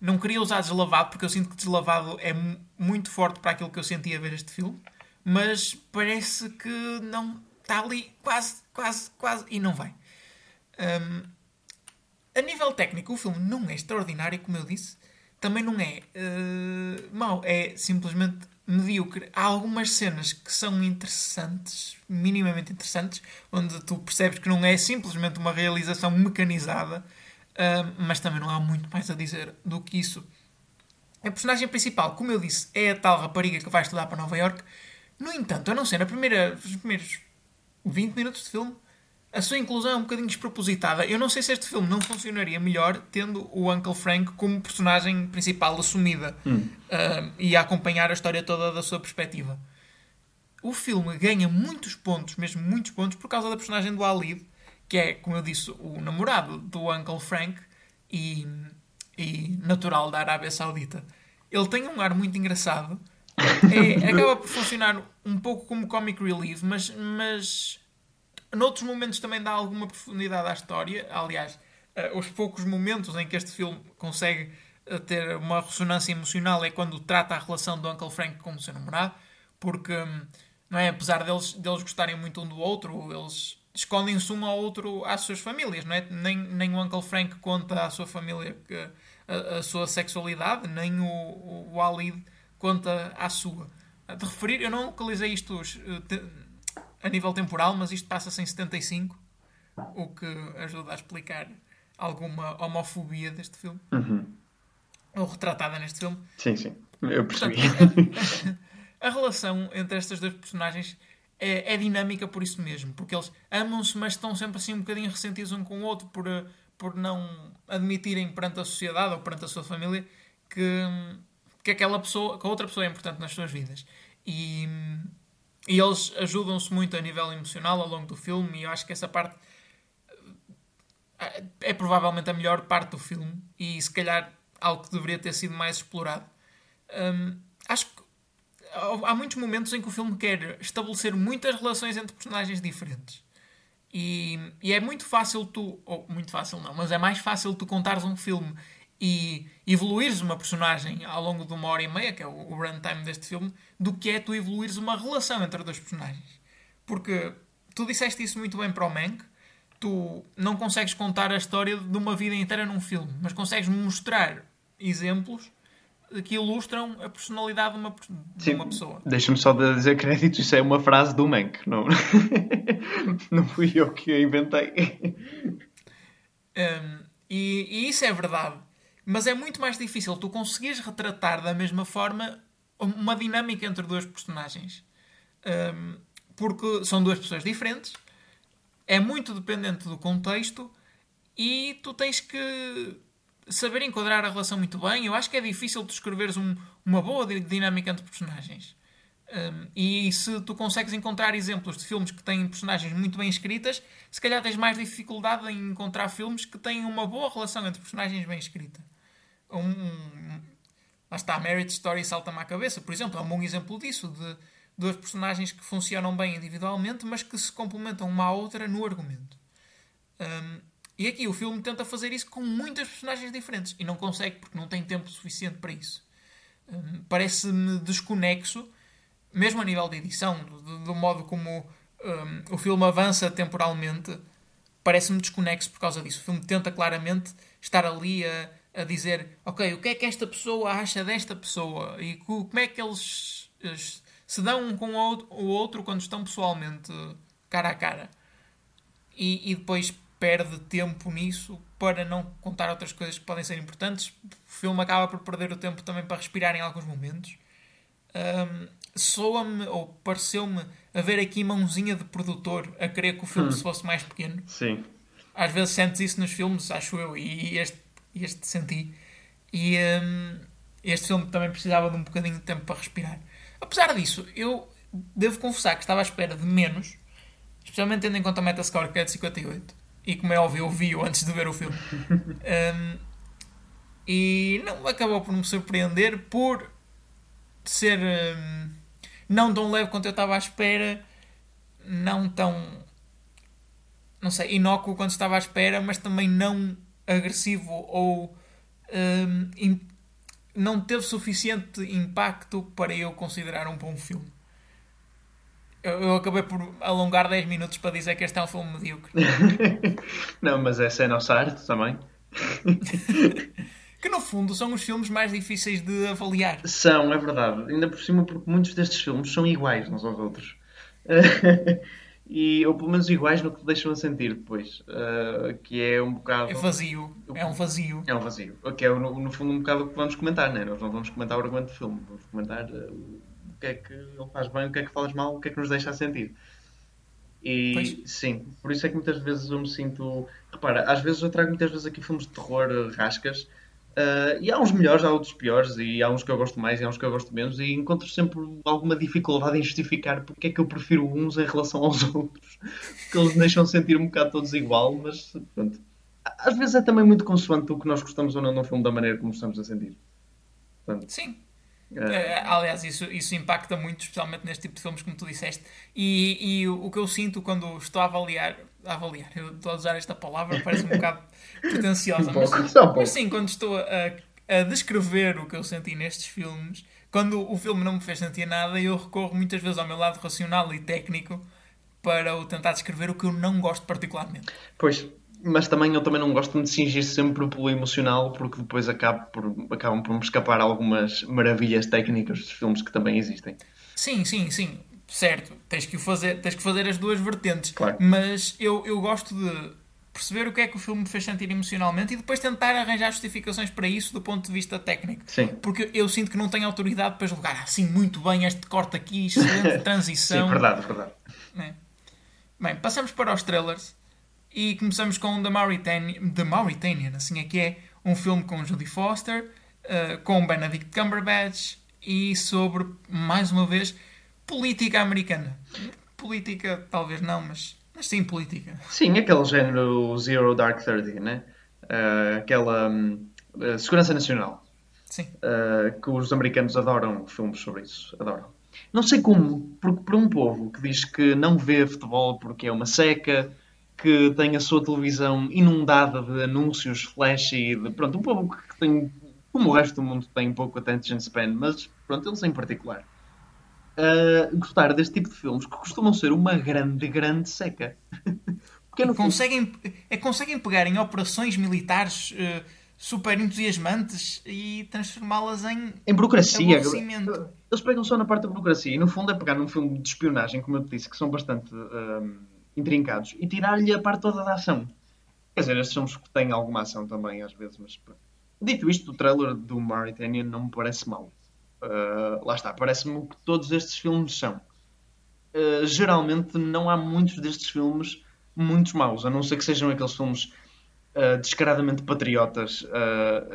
[0.00, 2.34] Não queria usar deslavado porque eu sinto que deslavado é
[2.78, 4.80] muito forte para aquilo que eu sentia a ver este filme,
[5.24, 9.94] mas parece que não está ali quase, quase, quase e não vai.
[10.78, 11.22] Um,
[12.34, 14.96] a nível técnico, o filme não é extraordinário, como eu disse,
[15.38, 19.28] também não é uh, mau, é simplesmente medíocre.
[19.34, 25.38] Há algumas cenas que são interessantes, minimamente interessantes, onde tu percebes que não é simplesmente
[25.38, 27.04] uma realização mecanizada,
[27.52, 30.24] uh, mas também não há muito mais a dizer do que isso.
[31.22, 34.36] A personagem principal, como eu disse, é a tal rapariga que vai estudar para Nova
[34.36, 34.62] York.
[35.18, 37.20] No entanto, a não ser na primeira, nos primeiros
[37.84, 38.74] 20 minutos de filme,
[39.32, 41.06] a sua inclusão é um bocadinho despropositada.
[41.06, 45.26] Eu não sei se este filme não funcionaria melhor tendo o Uncle Frank como personagem
[45.28, 46.58] principal assumida Hum.
[46.58, 49.58] uh, e a acompanhar a história toda da sua perspectiva.
[50.62, 54.46] O filme ganha muitos pontos, mesmo muitos pontos, por causa da personagem do Alid,
[54.86, 57.58] que é, como eu disse, o namorado do Uncle Frank
[58.10, 58.46] e,
[59.16, 61.02] e natural da Arábia Saudita.
[61.50, 63.00] Ele tem um ar muito engraçado.
[63.36, 67.80] É, acaba por funcionar um pouco como comic relief, mas, mas
[68.54, 71.06] noutros momentos também dá alguma profundidade à história.
[71.10, 71.58] Aliás,
[71.96, 74.52] uh, os poucos momentos em que este filme consegue
[74.90, 78.60] uh, ter uma ressonância emocional é quando trata a relação do Uncle Frank com o
[78.60, 79.14] seu namorado,
[79.58, 80.26] porque, um,
[80.68, 80.88] não é?
[80.88, 85.40] Apesar deles, deles gostarem muito um do outro, eles escondem-se um ao outro às suas
[85.40, 86.06] famílias, não é?
[86.10, 88.88] Nem, nem o Uncle Frank conta à sua família que,
[89.26, 91.82] a, a, sua sexualidade, nem o, o,
[92.58, 93.70] conta à sua.
[94.16, 95.60] De referir, eu não localizei isto
[97.02, 99.18] a nível temporal, mas isto passa-se em 75,
[99.94, 101.48] o que ajuda a explicar
[101.98, 103.80] alguma homofobia deste filme.
[103.92, 104.26] Uhum.
[105.14, 106.18] Ou retratada neste filme.
[106.38, 106.76] Sim, sim.
[107.02, 107.56] Eu percebi.
[107.56, 108.58] Portanto,
[109.00, 110.96] a, relação entre estas duas personagens
[111.38, 112.92] é, é, dinâmica por isso mesmo.
[112.94, 116.26] Porque eles amam-se, mas estão sempre assim um bocadinho ressentidos um com o outro por,
[116.78, 120.06] por não admitirem perante a sociedade ou perante a sua família
[120.48, 120.84] que,
[121.62, 123.84] que aquela pessoa, que a outra pessoa é importante nas suas vidas.
[124.26, 124.68] E,
[125.68, 128.92] e eles ajudam-se muito a nível emocional ao longo do filme e eu acho que
[128.92, 129.36] essa parte
[131.60, 135.54] é provavelmente a melhor parte do filme e se calhar algo que deveria ter sido
[135.54, 136.24] mais explorado.
[136.92, 138.02] Hum, acho que
[139.04, 143.22] há muitos momentos em que o filme quer estabelecer muitas relações entre personagens diferentes.
[143.92, 147.66] E, e, é muito fácil tu, ou muito fácil não, mas é mais fácil tu
[147.66, 148.54] contares um filme
[149.04, 153.02] e evoluires uma personagem ao longo de uma hora e meia, que é o, runtime
[153.02, 156.40] deste filme, do que é tu evoluires uma relação entre dois personagens.
[156.86, 157.32] Porque
[157.74, 159.24] tu disseste isso muito bem para o Mank,
[159.80, 164.44] tu não consegues contar a história de uma vida inteira num filme, mas consegues mostrar
[164.78, 165.50] exemplos
[166.24, 167.90] que ilustram a personalidade de uma,
[168.36, 169.02] de Sim, uma pessoa.
[169.04, 171.86] Deixa-me só dizer crédito, isso é uma frase do Mank, não,
[173.32, 175.16] não fui eu que a inventei.
[176.56, 178.56] Um, e, e, isso é verdade.
[179.04, 182.42] Mas é muito mais difícil tu conseguires retratar da mesma forma
[182.78, 184.84] uma dinâmica entre duas personagens.
[185.44, 185.98] Um,
[186.36, 187.92] porque são duas pessoas diferentes,
[188.86, 190.70] é muito dependente do contexto
[191.36, 192.96] e tu tens que
[193.48, 195.06] saber enquadrar a relação muito bem.
[195.06, 198.76] Eu acho que é difícil tu escreveres um, uma boa dinâmica entre personagens.
[199.32, 203.82] Um, e se tu consegues encontrar exemplos de filmes que têm personagens muito bem escritas,
[204.10, 208.26] se calhar tens mais dificuldade em encontrar filmes que têm uma boa relação entre personagens
[208.26, 208.84] bem escrita.
[209.50, 210.40] Um, um,
[211.10, 214.08] lá está, a Marriage Story salta-me à cabeça, por exemplo, é um bom exemplo disso,
[214.08, 214.36] de
[214.76, 219.38] duas personagens que funcionam bem individualmente, mas que se complementam uma à outra no argumento.
[220.20, 220.60] Um,
[220.98, 224.58] e aqui o filme tenta fazer isso com muitas personagens diferentes e não consegue porque
[224.58, 226.06] não tem tempo suficiente para isso.
[227.08, 228.70] Parece-me desconexo,
[229.32, 231.66] mesmo a nível de edição, do, do modo como
[232.04, 234.18] um, o filme avança temporalmente,
[234.82, 236.20] parece-me desconexo por causa disso.
[236.20, 240.26] O filme tenta claramente estar ali a, a dizer: Ok, o que é que esta
[240.26, 243.50] pessoa acha desta pessoa e como é que eles
[244.26, 246.90] se dão um com o outro quando estão pessoalmente
[247.50, 248.10] cara a cara.
[249.14, 254.08] E, e depois perde tempo nisso para não contar outras coisas que podem ser importantes.
[254.24, 257.36] O filme acaba por perder o tempo também para respirar em alguns momentos.
[258.14, 263.52] Um, Soa-me, ou pareceu-me, haver aqui mãozinha de produtor a querer que o filme hum.
[263.52, 264.42] se fosse mais pequeno.
[264.46, 264.84] Sim.
[265.34, 267.78] Às vezes sentes isso nos filmes, acho eu, e este,
[268.14, 268.94] este senti.
[269.52, 270.38] E um,
[270.84, 273.18] este filme também precisava de um bocadinho de tempo para respirar.
[273.60, 276.96] Apesar disso, eu devo confessar que estava à espera de menos,
[277.64, 279.74] especialmente tendo em conta a Metascore que é de 58.
[280.04, 281.76] E como é óbvio, eu vi-o antes de ver o filme.
[282.42, 283.12] Um,
[284.06, 286.68] e não acabou por me surpreender por
[287.64, 288.70] ser um,
[289.28, 291.04] não tão leve quanto eu estava à espera,
[291.84, 292.82] não tão
[294.22, 298.36] não sei, inócuo quanto estava à espera, mas também não agressivo ou
[298.92, 299.80] um,
[300.54, 304.30] não teve suficiente impacto para eu considerar um bom filme.
[305.82, 309.10] Eu, eu, acabei por alongar 10 minutos para dizer que este é um filme medíocre.
[310.40, 311.98] não, mas essa é a nossa arte também.
[314.02, 316.58] que no fundo são os filmes mais difíceis de avaliar.
[316.64, 317.72] São, é verdade.
[317.72, 320.56] Ainda por cima, porque muitos destes filmes são iguais uns aos outros.
[322.28, 324.80] e, ou pelo menos iguais no que te deixam a sentir depois.
[324.80, 326.50] Uh, que é um bocado.
[326.50, 327.16] É vazio.
[327.32, 328.02] É um vazio.
[328.04, 328.58] É um vazio.
[328.76, 330.64] Que é no, no fundo um bocado o que vamos comentar, né?
[330.64, 333.92] Nós não vamos comentar o argumento do filme, vamos comentar uh, o que é que
[333.92, 335.90] ele faz bem, o que é que faz mal, o que é que nos deixa
[335.90, 336.34] a sentir.
[337.40, 337.96] E Pois.
[338.04, 340.26] sim, por isso é que muitas vezes eu me sinto.
[340.50, 343.48] Repara, às vezes eu trago muitas vezes aqui filmes de terror eh, rascas.
[343.96, 346.80] Eh, e há uns melhores, há outros piores, e há uns que eu gosto mais
[346.80, 350.48] e há uns que eu gosto menos, e encontro sempre alguma dificuldade em justificar porque
[350.48, 352.58] é que eu prefiro uns em relação aos outros.
[353.04, 355.80] Porque eles deixam sentir um bocado todos igual, mas pronto.
[356.38, 358.92] Às vezes é também muito consoante o que nós gostamos ou não num filme da
[358.92, 359.96] maneira como estamos a sentir.
[360.84, 361.36] Portanto, Sim.
[361.94, 365.64] eh, Eh, aliás, isso, isso impacta muito, especialmente neste tipo de filmes, como tu disseste.
[365.94, 369.74] E, e o que eu sinto quando estou a avaliar, a avaliar, eu estou a
[369.74, 371.22] usar esta palavra, parece um bocado
[371.68, 374.12] pretenciosa, Um mas, um mas sim, quando estou a,
[374.48, 378.46] a descrever o que eu senti nestes filmes, quando o filme não me fez sentir
[378.46, 381.44] nada, eu recorro muitas vezes ao meu lado racional e técnico
[382.02, 384.48] para o tentar descrever o que eu não gosto particularmente.
[384.78, 385.06] Pois,
[385.44, 389.26] mas também eu também não gosto de me cingir sempre pelo emocional, porque depois acabo
[389.26, 393.56] por, acabam por me escapar algumas maravilhas técnicas dos filmes que também existem.
[393.94, 394.80] Sim, sim, sim.
[395.12, 395.54] Certo.
[395.68, 397.72] Tens que, fazer, tens que fazer as duas vertentes.
[397.72, 397.98] Claro.
[398.00, 399.72] Mas eu, eu gosto de
[400.10, 403.10] perceber o que é que o filme me fez sentir emocionalmente e depois tentar arranjar
[403.10, 405.22] justificações para isso do ponto de vista técnico.
[405.26, 405.48] Sim.
[405.60, 409.26] Porque eu sinto que não tenho autoridade para julgar assim muito bem este corte aqui,
[409.26, 410.46] excelente transição.
[410.46, 411.12] Sim, verdade, verdade.
[411.54, 411.74] né?
[412.58, 413.94] Bem, passamos para os trailers
[414.50, 418.86] e começamos com The Mauritanian, The Mauritanian assim é que é, um filme com Jodie
[418.86, 419.50] Foster,
[419.84, 423.94] eh, com Benedict Cumberbatch e sobre, mais uma vez,
[424.46, 425.58] política americana.
[426.16, 428.78] Política, talvez não, mas, mas sim política.
[428.88, 431.42] Sim, aquele género Zero Dark Thirty, né?
[431.88, 433.26] Ah, aquela hum,
[433.60, 434.64] ah, segurança nacional.
[435.04, 435.26] Sim.
[435.44, 438.16] Uh, que os americanos adoram filmes sobre isso.
[438.18, 438.46] Adoram.
[438.90, 442.72] Não sei como, porque para um povo que diz que não vê futebol porque é
[442.72, 443.52] uma seca,
[443.98, 449.12] que tem a sua televisão inundada de anúncios flashy, de, pronto, um povo que tem,
[449.52, 453.04] como o resto do mundo, tem pouco attention span, mas pronto, eles em particular.
[453.96, 457.96] Uh, gostar deste tipo de filmes que costumam ser uma grande, grande seca.
[458.88, 459.72] porque fundo- Conseguem,
[460.08, 462.62] é, conseguem pegar em operações militares eh,
[462.96, 466.78] super entusiasmantes e transformá-las em Em burocracia.
[466.78, 470.08] Eles pegam só na parte da burocracia e no fundo é pegar num filme de
[470.08, 472.38] espionagem, como eu te disse, que são bastante hum,
[472.76, 474.88] intrincados, e tirar-lhe a parte toda da ação.
[475.54, 478.00] Quer dizer, estes filmes que têm alguma ação também às vezes, mas.
[478.60, 481.32] Dito isto, o trailer do Mauritanian não me parece mau.
[481.82, 484.60] Uh, lá está, parece-me que todos estes filmes são.
[485.52, 488.22] Uh, geralmente não há muitos destes filmes
[488.54, 490.52] muitos maus, a não ser que sejam aqueles filmes
[491.16, 492.86] uh, descaradamente patriotas.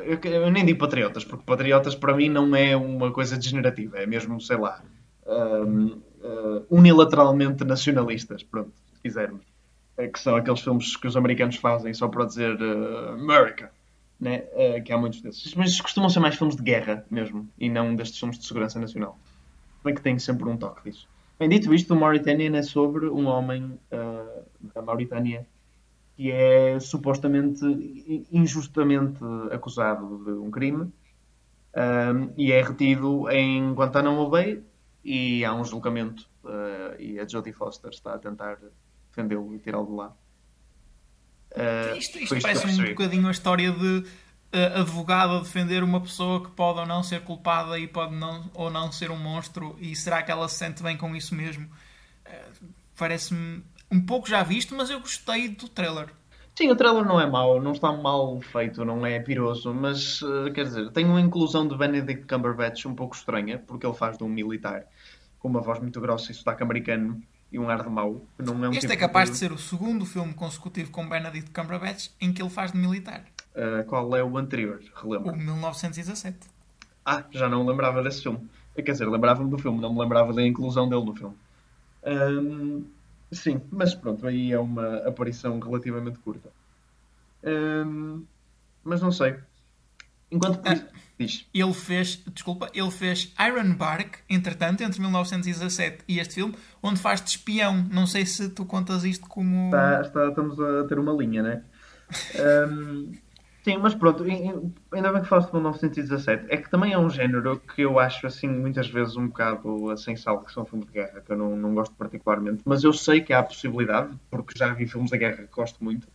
[0.05, 4.05] Eu, eu nem digo patriotas, porque patriotas para mim não é uma coisa degenerativa, é
[4.05, 4.81] mesmo, sei lá,
[6.69, 9.45] unilateralmente nacionalistas, pronto, se quisermos.
[9.95, 12.57] É que são aqueles filmes que os americanos fazem só para dizer
[13.13, 13.71] America.
[14.19, 14.45] Né?
[14.53, 15.53] Uh, que há muitos desses.
[15.53, 19.17] Mas costumam ser mais filmes de guerra mesmo, e não destes filmes de segurança nacional.
[19.83, 21.07] Bem que tem sempre um toque disso.
[21.39, 25.45] Bem, dito isto, o Mauritanian é sobre um homem uh, da Mauritânia
[26.17, 27.63] que é supostamente
[28.31, 29.19] injustamente
[29.51, 30.91] acusado de um crime
[31.75, 34.63] um, e é retido em Guantánamo Bay
[35.05, 38.57] e há um julgamento uh, e a Jodie Foster está a tentar
[39.09, 40.15] defendê-lo e tirá-lo de lá.
[41.51, 44.03] Uh, Isto, isto parece um bocadinho a história de
[44.51, 48.49] eh, advogado a defender uma pessoa que pode ou não ser culpada e pode não,
[48.53, 51.69] ou não ser um monstro e será que ela se sente bem com isso mesmo?
[52.25, 52.45] Eh,
[52.97, 56.07] Parece-me um pouco já visto, mas eu gostei do trailer.
[56.55, 60.51] Sim, o trailer não é mau, não está mal feito, não é piroso, mas uh,
[60.51, 64.23] quer dizer, tem uma inclusão de Benedict Cumberbatch um pouco estranha, porque ele faz de
[64.23, 64.85] um militar
[65.37, 68.63] com uma voz muito grossa e sotaque americano e um ar de mau, que não
[68.65, 72.09] é um Este tipo é capaz de ser o segundo filme consecutivo com Benedict Cumberbatch
[72.19, 73.23] em que ele faz de militar.
[73.55, 74.81] Uh, qual é o anterior?
[74.95, 75.31] Relembro.
[75.31, 76.37] O 1917.
[77.05, 78.47] Ah, já não lembrava desse filme.
[78.75, 81.35] Quer dizer, lembrava-me do filme, não me lembrava da inclusão dele no filme.
[82.05, 82.83] Ahm,
[83.31, 86.49] sim, mas pronto, aí é uma aparição relativamente curta.
[87.43, 88.23] Ahm,
[88.83, 89.35] mas não sei.
[90.31, 90.87] Enquanto Ah.
[91.19, 91.47] Diz.
[91.53, 97.21] Ele fez, desculpa, ele fez Iron Bark, entretanto, entre 1917 e este filme, onde faz
[97.21, 97.83] de espião.
[97.91, 99.65] Não sei se tu contas isto como.
[99.67, 101.63] Está, está- estamos a ter uma linha, né?
[102.39, 103.11] Ahm,
[103.63, 106.45] sim, mas pronto, ainda bem que falaste de 1917.
[106.49, 110.15] É que também é um género que eu acho, assim, muitas vezes um bocado sem
[110.15, 112.61] sal, que são filmes de guerra, que eu não, não gosto particularmente.
[112.65, 115.83] Mas eu sei que há a possibilidade, porque já vi filmes de guerra que gosto
[115.83, 116.07] muito,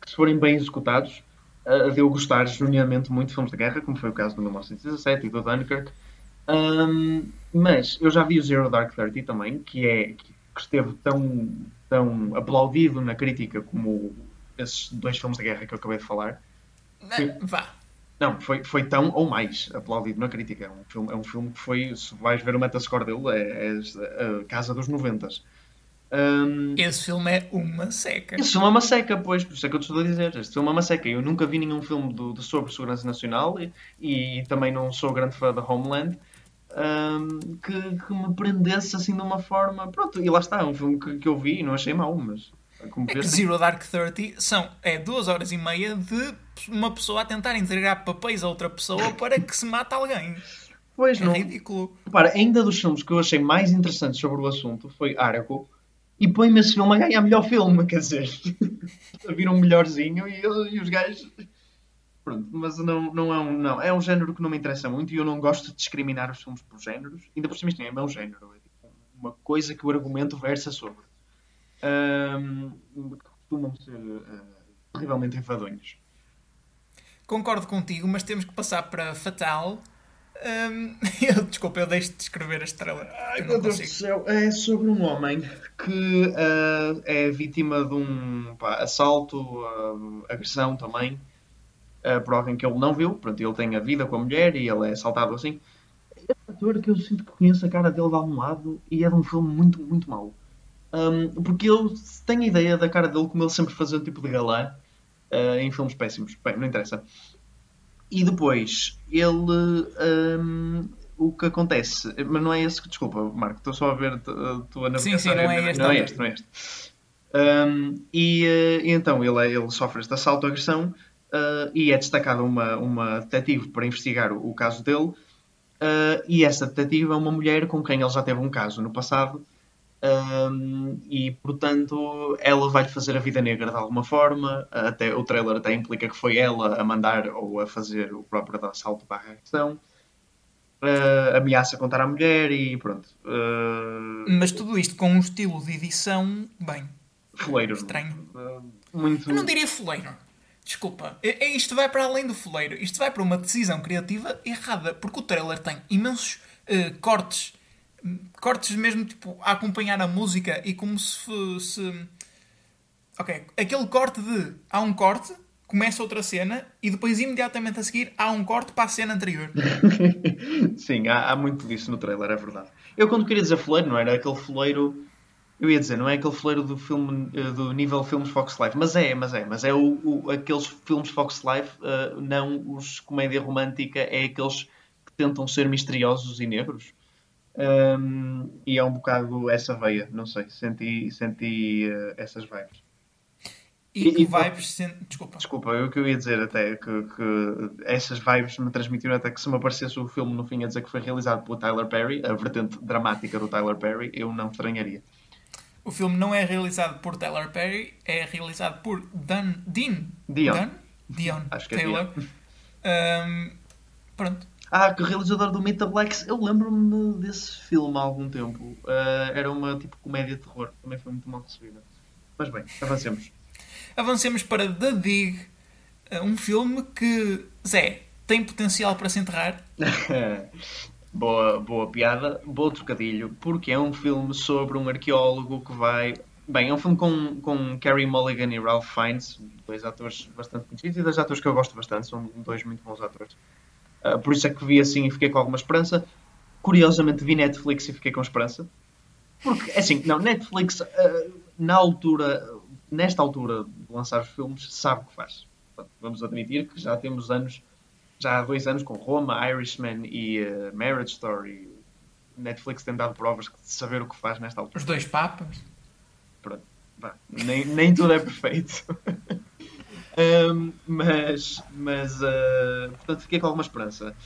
[0.00, 1.22] que se forem bem executados,
[1.68, 4.40] ah, de eu gostar genuinamente muito de filmes de guerra, como foi o caso do
[4.40, 5.92] 1917 e do Dunkirk.
[6.46, 11.50] Ahm, mas eu já vi o Zero Dark Thirty também, que é que esteve tão,
[11.90, 14.16] tão aplaudido na crítica como
[14.56, 16.40] esses dois filmes de guerra que eu acabei de falar.
[17.02, 17.68] Ah, Vá.
[18.18, 20.64] Não, foi, foi tão ou mais aplaudido na crítica.
[20.64, 23.76] É um filme, é um filme que foi, se vais ver o metascore dele, é,
[23.76, 25.28] é a casa dos 90.
[26.10, 28.36] Um, Esse filme é uma seca.
[28.36, 30.34] esse filme é uma seca, pois, por isso é que eu te estou a dizer.
[30.36, 31.08] Este filme é uma seca.
[31.08, 35.12] Eu nunca vi nenhum filme do, de sobre segurança nacional e, e também não sou
[35.12, 36.18] grande fã da Homeland
[36.76, 37.72] um, que,
[38.06, 39.90] que me prendesse assim de uma forma.
[39.90, 42.16] Pronto, e lá está, é um filme que, que eu vi e não achei mau,
[42.16, 42.52] mas
[42.90, 46.34] como É vês, Zero Dark Thirty são, é duas horas e meia de
[46.68, 50.36] uma pessoa a tentar entregar papéis a outra pessoa para que se mate alguém.
[50.96, 51.32] pois É não.
[51.32, 51.96] ridículo.
[52.06, 55.68] Repara, ainda dos filmes que eu achei mais interessantes sobre o assunto foi Argo.
[56.20, 58.28] E põe-me esse filme a ganhar melhor filme, quer dizer,
[59.28, 61.30] a vir um melhorzinho e, e os gajos.
[62.24, 63.56] Pronto, mas não, não é um.
[63.56, 66.30] Não, é um género que não me interessa muito e eu não gosto de discriminar
[66.30, 67.22] os filmes por géneros.
[67.34, 70.36] Ainda por cima isto nem é meu género, é tipo uma coisa que o argumento
[70.36, 71.04] versa sobre.
[71.80, 74.44] Que costumam ser ah,
[74.92, 75.98] terrivelmente enfadonhos.
[77.26, 79.78] Concordo contigo, mas temos que passar para Fatal.
[80.44, 83.08] Hum, eu, desculpa, eu deixo de escrever a estrela.
[83.32, 87.94] Ai Eu meu Deus do céu, é sobre um homem que ah, é vítima de
[87.94, 91.20] um pá, assalto, ah, agressão também,
[92.04, 93.14] ah, por alguém que ele não viu.
[93.14, 95.60] Pronto, ele tem a vida com a mulher e ele é assaltado assim.
[96.28, 99.04] É um ator que eu sinto que conheço a cara dele de algum lado e
[99.04, 100.32] é de um filme muito, muito mau.
[100.92, 101.92] Ahm, porque eu
[102.24, 104.72] tenho a ideia da cara dele como ele sempre fazia um tipo de galã
[105.60, 106.36] em filmes péssimos.
[106.42, 107.04] Bem, não interessa.
[108.10, 109.32] E depois, ele.
[110.40, 112.14] hum, o que acontece.
[112.26, 112.88] Mas não é esse que.
[112.88, 114.98] Desculpa, Marco, estou só a ver a tua navegação.
[114.98, 116.44] Sim, sim, não é este, Não é este, não é este.
[117.34, 120.94] Hum, e, eh, e então ele, é- ele sofre este assalto, agressão,
[121.32, 125.12] eh, e é destacada uma, uma detetive para investigar o, o caso dele.
[125.80, 128.90] eh, e essa detetive é uma mulher com quem ele já teve um caso no
[128.90, 129.44] passado.
[130.00, 135.56] Um, e portanto ela vai-lhe fazer a vida negra de alguma forma até o trailer
[135.56, 139.80] até implica que foi ela a mandar ou a fazer o próprio assalto barra agressão
[140.80, 145.72] Uh, ameaça contar à mulher e pronto uh, Mas tudo isto com um estilo de
[145.72, 146.88] edição, bem,
[147.34, 148.30] foleiro Estranho.
[148.32, 148.62] Uh,
[148.96, 150.14] muito eu não diria foleiro.
[150.64, 152.76] Desculpa, É- é- isto vai para além do foleiro.
[152.76, 156.38] Isto vai para uma decisão criativa errada, porque o trailer tem imensos
[157.00, 157.54] cortes,
[158.40, 162.06] cortes mesmo tipo a acompanhar a música e como se fosse.
[163.18, 165.34] Ok, aquele corte de há um corte,
[165.66, 169.50] começa outra cena e depois imediatamente a seguir há um corte para a cena anterior.
[170.78, 172.70] Sim, há, há muito disso no trailer, é verdade.
[172.96, 175.04] Eu quando queria dizer foleiro, não era aquele foleiro.
[175.60, 178.76] Eu ia dizer, não é aquele foleiro do filme eh, do nível filmes Fox Life,
[178.78, 183.00] mas é, mas é, mas é o, o- aqueles filmes Fox Life, eh, não os
[183.00, 186.92] comédia romântica, é aqueles que tentam ser misteriosos e negros.
[187.58, 192.82] Ahm, e é um bocado essa veia, não sei, senti, senti eh, essas vibes.
[193.94, 194.68] E, E- e- vibes.
[194.70, 195.38] sen- Desculpa.
[195.38, 199.40] Desculpa, eu que eu ia dizer até que, que essas vibes me transmitiram até que
[199.40, 202.22] se me aparecesse o filme no fim a dizer que foi realizado pelo Tyler Perry,
[202.24, 205.02] a vertente dramática do Tyler Perry, eu não estranharia.
[205.84, 210.06] O filme não é realizado por Tyler Perry, é realizado por Dan, Dean.
[210.28, 210.52] Dion.
[210.54, 210.70] Dan?
[211.08, 212.12] Dion Acho que é Taylor.
[212.84, 213.50] Ahm,
[214.16, 214.46] pronto.
[214.70, 218.76] Ah, que o realizador do Meet the Blacks, eu lembro-me desse filme há algum tempo.
[218.86, 221.82] Ah, era uma tipo comédia de terror, também foi muito mal recebida.
[222.36, 223.32] Mas bem, avancemos.
[223.96, 225.40] Avancemos para The Dig,
[226.10, 229.64] eh, um filme que, Zé, tem potencial para se enterrar.
[231.12, 236.14] boa, boa piada, bom trocadilho, porque é um filme sobre um arqueólogo que vai.
[236.46, 240.96] Bem, é um filme com, com Carey Mulligan e Ralph Fiennes, dois atores bastante conhecidos
[240.98, 243.36] e dois atores que eu gosto bastante, são dois muito bons atores.
[244.02, 246.04] Ah, por isso é que vi assim e fiquei com alguma esperança.
[246.62, 248.68] Curiosamente vi Netflix e fiquei com esperança.
[249.42, 250.86] Porque, é assim, não, Netflix, ah,
[251.58, 252.48] na altura,
[252.90, 255.46] nesta altura de lançar os filmes, sabe o que faz.
[256.00, 257.62] Vamos admitir que já temos anos,
[258.18, 261.68] já há dois anos com Roma, Irishman e ah, Marriage Story.
[262.36, 264.78] Netflix tem dado provas de saber o que faz nesta altura.
[264.78, 265.60] Os dois papas.
[266.40, 266.62] Pronto,
[266.96, 268.84] vá, nem, nem tudo é perfeito.
[270.86, 274.16] Mas, mas ah, portanto, fiquei com alguma esperança.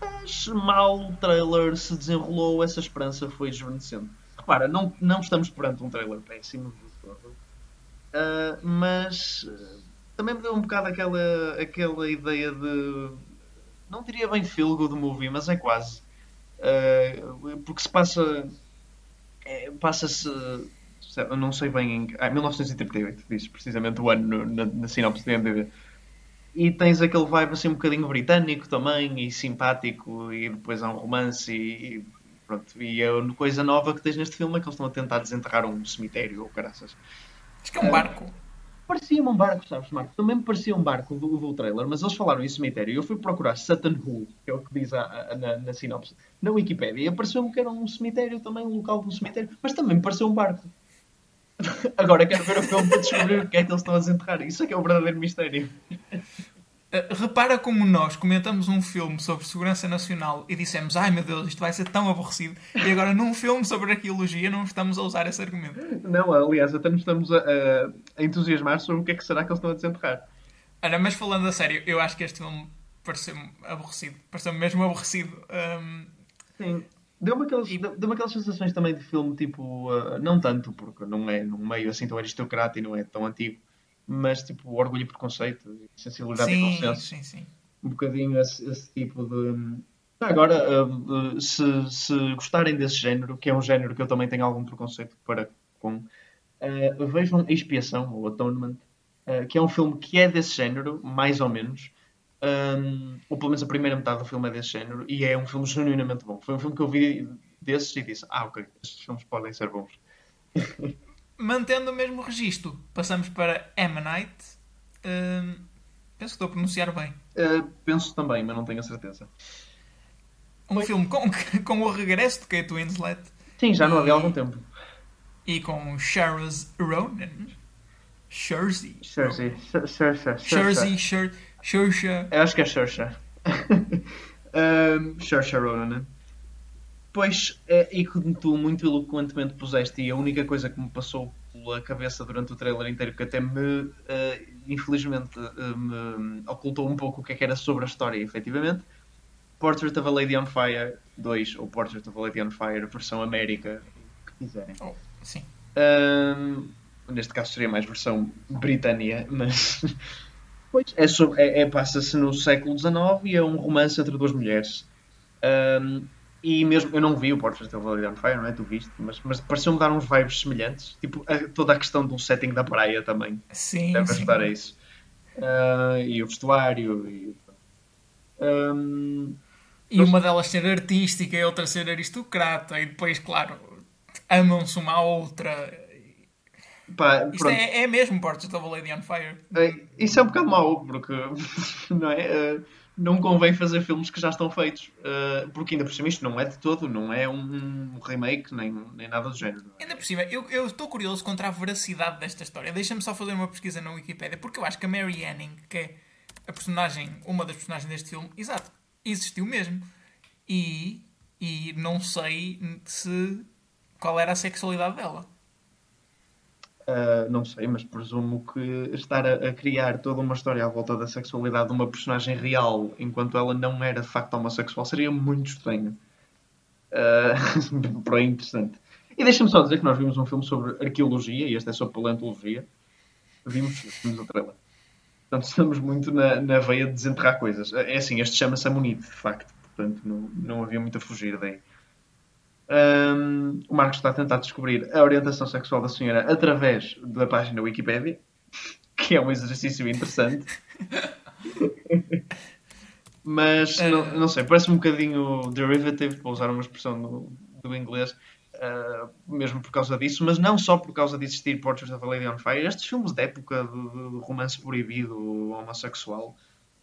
[0.00, 4.10] Mas mal o trailer se desenrolou, essa esperança foi desvanecendo.
[4.38, 6.72] Repara, não, não estamos perante um trailer péssimo.
[8.12, 9.80] Ah, mas ah,
[10.16, 13.10] também me deu um bocado aquela, aquela ideia de.
[13.88, 16.02] Não diria bem feel good movie, mas é quase.
[17.64, 18.48] Porque se passa.
[19.44, 20.28] é, Passa-se.
[21.16, 22.06] Eu não sei bem em.
[22.18, 25.70] Ah, 1938, diz precisamente o ano no- na, na sinopse de IMDb.
[26.54, 30.96] E tens aquele vibe assim um bocadinho britânico também, e simpático, e depois há um
[30.98, 32.06] romance, e, e
[32.46, 32.80] pronto.
[32.82, 35.64] E a coisa nova que tens neste filme é que eles estão a tentar desenterrar
[35.66, 36.96] um cemitério ou caraças.
[37.62, 38.26] Acho que é um barco.
[38.86, 40.14] Parecia-me um barco, sabes, Marco?
[40.14, 42.94] Também me parecia um barco do, do trailer, mas eles falaram em cemitério.
[42.94, 46.14] Eu fui procurar Sutton Hoo, que é o que diz a, a, na, na sinopse,
[46.42, 49.72] na Wikipedia, e apareceu-me que era um cemitério também, um local de um cemitério, mas
[49.72, 50.68] também me pareceu um barco.
[51.96, 54.42] Agora quero ver o filme para descobrir o que é que eles estão a desenterrar.
[54.42, 55.68] Isso é que é o verdadeiro mistério.
[56.12, 61.48] Uh, repara como nós comentamos um filme sobre segurança nacional e dissemos ai meu Deus,
[61.48, 65.26] isto vai ser tão aborrecido e agora num filme sobre arqueologia não estamos a usar
[65.26, 65.80] esse argumento.
[66.06, 69.42] Não, aliás, até nos estamos a, a, a entusiasmar sobre o que é que será
[69.42, 70.28] que eles estão a desenterrar.
[70.82, 72.68] Olha, mas falando a sério, eu acho que este filme
[73.04, 74.16] pareceu-me aborrecido.
[74.30, 75.42] Pareceu-me mesmo aborrecido.
[75.80, 76.06] Um...
[76.58, 76.84] Sim.
[77.22, 81.44] Deu-me aquelas, deu aquelas sensações também de filme, tipo, uh, não tanto, porque não é
[81.44, 83.60] num meio assim tão aristocrata e não é tão antigo,
[84.04, 87.00] mas tipo, orgulho e preconceito, sensibilidade sim, e consenso.
[87.00, 87.46] Sim, sim.
[87.80, 89.78] Um bocadinho esse, esse tipo de.
[90.18, 94.44] Agora, uh, se, se gostarem desse género, que é um género que eu também tenho
[94.44, 95.48] algum preconceito para
[95.78, 98.74] com, uh, vejam Expiação, ou Atonement,
[99.28, 101.92] uh, que é um filme que é desse género, mais ou menos.
[102.42, 105.46] Um, ou pelo menos a primeira metade do filme é desse género, e é um
[105.46, 106.40] filme genuinamente bom.
[106.40, 107.28] Foi um filme que eu vi
[107.60, 109.92] desses e disse: Ah, ok, estes filmes podem ser bons.
[111.42, 114.56] mantendo o mesmo registro, passamos para Ammonite.
[115.04, 115.60] Uh,
[116.16, 117.12] penso que estou a pronunciar bem.
[117.36, 119.28] Uh, penso também, mas não tenho a certeza.
[120.70, 120.86] Um Foi.
[120.86, 121.28] filme com,
[121.64, 123.20] com o regresso de Kate Winslet.
[123.58, 124.56] Sim, já não havia algum tempo.
[125.46, 127.48] E com Charles Ronan.
[128.30, 128.96] Jersey.
[129.02, 129.54] Jersey.
[130.38, 130.96] Jersey.
[131.62, 132.26] Jersey.
[132.30, 133.02] Eu acho que é Saoirse.
[134.54, 136.04] um, Saoirse Ronan.
[137.12, 141.32] Pois, é, e que tu muito eloquentemente puseste, e a única coisa que me passou
[141.52, 143.92] pela cabeça durante o trailer inteiro, que até me, uh,
[144.66, 148.82] infelizmente, uh, me ocultou um pouco o que é que era sobre a história, efetivamente,
[149.58, 153.22] Portrait of a Lady on Fire 2, ou Portrait of a Lady on Fire, versão
[153.22, 153.82] América,
[154.22, 154.74] o que quiserem.
[154.80, 155.44] Oh, sim.
[155.76, 156.66] Um,
[157.12, 159.84] neste caso seria mais versão Britânia, mas...
[160.72, 161.04] pois, é,
[161.42, 162.92] é, é passa-se no século XIX
[163.24, 164.84] e é um romance entre duas mulheres.
[165.80, 166.04] Um,
[166.42, 168.52] e mesmo, eu não vi o Portrait of Lady on Fire, não é?
[168.52, 170.96] Tu viste, mas, mas pareceu-me dar uns vibes semelhantes.
[171.00, 173.40] Tipo, a, toda a questão do setting da praia também.
[173.52, 174.76] Sim, Deve ajudar a isso.
[175.36, 177.08] Uh, e o vestuário.
[177.08, 177.36] E,
[178.40, 179.36] um,
[179.88, 182.80] e uma delas ser artística e outra ser aristocrata.
[182.80, 183.54] E depois, claro,
[184.28, 185.81] amam-se uma à outra.
[186.96, 189.36] Pá, Isto é, é, mesmo Portrait of a Lady on Fire.
[189.56, 191.12] É, isso é um bocado mau, porque
[191.90, 192.54] não é?
[192.54, 192.64] Uh,
[192.96, 194.90] não convém fazer filmes que já estão feitos.
[194.98, 198.72] Uh, porque ainda por cima isto não é de todo, não é um remake, nem,
[198.94, 199.64] nem nada do género.
[199.78, 199.84] É?
[199.84, 202.72] Ainda por cima, eu, eu estou curioso contra a veracidade desta história.
[202.72, 205.78] Deixa-me só fazer uma pesquisa na Wikipedia, porque eu acho que a Mary Anning, que
[205.78, 205.96] é
[206.46, 208.70] a personagem, uma das personagens deste filme, exato,
[209.04, 209.80] existiu mesmo.
[210.48, 211.06] E,
[211.40, 213.44] e não sei se
[213.98, 215.31] qual era a sexualidade dela.
[216.82, 220.96] Uh, não sei, mas presumo que estar a, a, criar toda uma história à volta
[220.96, 225.48] da sexualidade de uma personagem real enquanto ela não era de facto homossexual seria muito
[225.48, 225.96] estranho.
[226.92, 228.78] Uh, aí interessante.
[229.16, 231.94] E deixa-me só dizer que nós vimos um filme sobre arqueologia e este é sobre
[231.94, 232.66] paleontologia.
[233.46, 234.52] Vimos, vimos o trailer.
[235.22, 237.72] Portanto, estamos muito na, na veia de desenterrar coisas.
[237.72, 239.50] É assim, este chama-se Amonite, de facto.
[239.74, 241.58] Portanto, não, não havia muito a fugir daí.
[242.72, 247.60] Um, o Marcos está a tentar descobrir a orientação sexual da senhora através da página
[247.60, 248.18] Wikipedia,
[248.96, 250.46] que é um exercício interessante.
[253.22, 258.16] Mas não, não, sei, parece um bocadinho derivative, para usar uma expressão do, do inglês,
[258.54, 262.06] uh, mesmo por causa disso, mas não só por causa de existir Portrait of a
[262.08, 262.66] Lady on Fire.
[262.66, 266.36] Estes filmes de época de romance proibido homossexual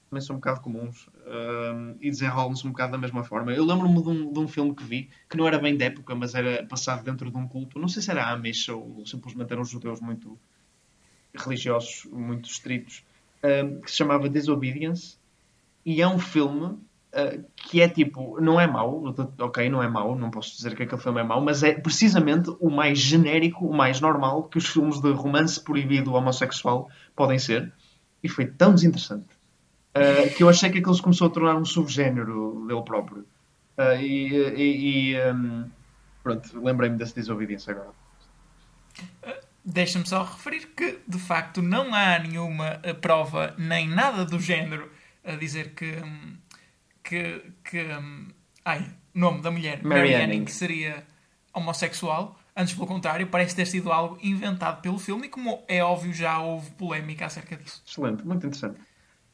[0.10, 3.53] também são um bocado comuns uh, e desenrolam-se um bocado da mesma forma.
[3.53, 6.16] Eu lembro-me de um, de um filme que vi que não era bem da época,
[6.16, 7.80] mas era passado dentro de um culto.
[7.80, 10.38] Não sei se era Amish ou simplesmente eram judeus muito
[11.36, 13.05] religiosos, muito estritos,
[13.43, 15.18] uh, que se chamava Disobedience.
[15.86, 20.16] E é um filme uh, que é tipo, não é mau, ok, não é mau,
[20.16, 23.74] não posso dizer que aquele filme é mau, mas é precisamente o mais genérico, o
[23.76, 27.72] mais normal que os filmes de romance proibido homossexual podem ser.
[28.24, 29.38] E foi tão desinteressante
[29.95, 33.25] uh, que eu achei que aquilo se começou a tornar um subgénero dele próprio.
[33.77, 35.69] Uh, e, e, e um,
[36.21, 37.91] pronto, lembrei-me dessa desobediência agora.
[39.63, 44.89] Deixa-me só referir que, de facto, não há nenhuma prova, nem nada do género,
[45.23, 45.85] a dizer que.
[45.85, 46.37] Hum,
[47.03, 47.43] que.
[47.63, 48.27] que hum,
[48.65, 51.03] ai, nome da mulher, Mary, Mary Anning, que seria
[51.53, 52.39] homossexual.
[52.55, 56.39] Antes, pelo contrário, parece ter sido algo inventado pelo filme e, como é óbvio, já
[56.39, 57.81] houve polémica acerca disso.
[57.85, 58.79] Excelente, muito interessante.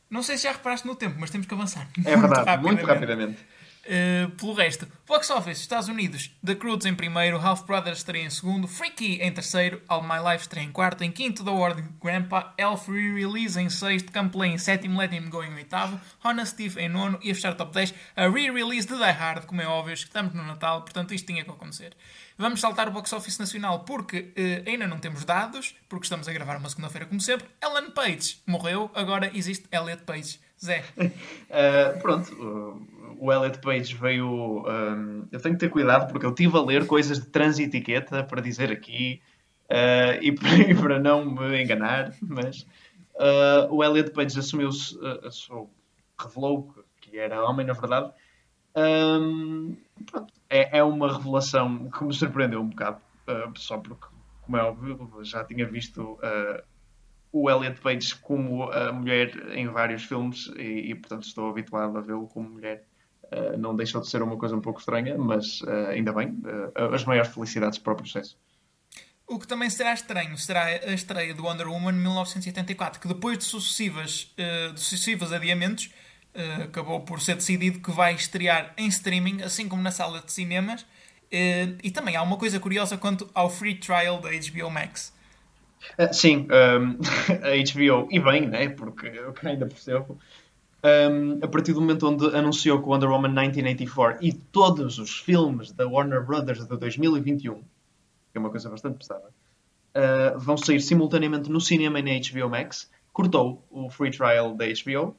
[0.09, 1.87] Não sei se já reparaste no tempo, mas temos que avançar.
[2.05, 3.45] É verdade, muito rapidamente.
[3.85, 8.29] Uh, pelo resto, Box Office, Estados Unidos, The Croods em primeiro, Half Brothers estaria em
[8.31, 12.51] segundo, Freaky em terceiro, All My Life estaria em quarto, em quinto, The Ward Grandpa,
[12.57, 16.89] Elf Re-Release em sexto, Camplay em sétimo, Let Him Go em oitavo, Honest Thief em
[16.89, 19.93] nono e a fechar o top 10, a Re-Release de Die Hard, como é óbvio,
[19.93, 21.95] estamos no Natal, portanto isto tinha que acontecer.
[22.39, 26.33] Vamos saltar o Box Office Nacional porque uh, ainda não temos dados, porque estamos a
[26.33, 27.47] gravar uma segunda-feira como sempre.
[27.63, 30.39] Ellen Page morreu, agora existe Elliot Page.
[30.65, 30.83] Zé.
[30.97, 32.85] Uh, pronto,
[33.19, 34.63] o Elliot Page veio.
[34.67, 38.41] Um, eu tenho que ter cuidado porque eu estive a ler coisas de transetiqueta para
[38.41, 39.21] dizer aqui
[39.69, 42.65] uh, e, para, para, não me enganar, mas
[43.15, 45.69] uh, o Elliot Page assumiu-se, uh,
[46.19, 48.11] revelou que era homem, na verdade.
[48.75, 52.99] Um, pronto, é, é, uma revelação que me surpreendeu um bocado,
[53.55, 54.07] só porque,
[54.41, 56.19] como é óbvio, já tinha visto
[57.35, 62.01] o Elliot Page como a mulher em vários filmes e, e portanto estou habituado a
[62.01, 62.85] vê-lo como mulher
[63.25, 66.93] Uh, não deixou de ser uma coisa um pouco estranha, mas uh, ainda bem, uh,
[66.93, 68.37] as maiores felicidades para o processo.
[69.27, 73.43] O que também será estranho será a estreia do Wonder Woman 1984, que depois de
[73.45, 75.89] sucessivas, de sucessivos adiamentos,
[76.63, 80.85] acabou por ser decidido que vai estrear em streaming, assim como na sala de cinemas.
[81.81, 85.14] e também há uma coisa curiosa quanto ao free trial da HBO Max.
[86.11, 86.97] Sim, um,
[87.43, 88.69] a HBO, e bem, né?
[88.69, 90.17] porque eu ainda percebo,
[90.85, 95.71] um, a partir do momento onde anunciou que Wonder Woman 1984 e todos os filmes
[95.71, 97.63] da Warner Brothers de 2021, que
[98.35, 99.27] é uma coisa bastante pesada,
[99.95, 104.65] uh, vão sair simultaneamente no cinema e na HBO Max, cortou o free trial da
[104.65, 105.15] HBO.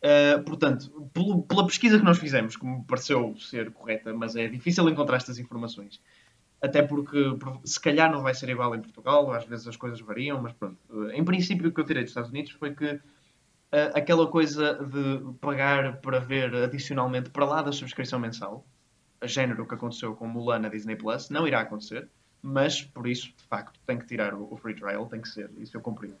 [0.00, 4.46] Uh, portanto, pelo, pela pesquisa que nós fizemos, que me pareceu ser correta, mas é
[4.46, 6.00] difícil encontrar estas informações,
[6.60, 7.18] até porque
[7.64, 10.76] se calhar não vai ser igual em Portugal, às vezes as coisas variam, mas pronto.
[11.12, 13.00] Em princípio, o que eu tirei dos Estados Unidos foi que
[13.94, 18.64] aquela coisa de pagar para ver adicionalmente para lá da subscrição mensal,
[19.20, 22.08] a género que aconteceu com Mulan na Disney Plus, não irá acontecer,
[22.40, 25.76] mas por isso, de facto, tem que tirar o, free trial, tem que ser, isso
[25.76, 26.16] eu compreendo.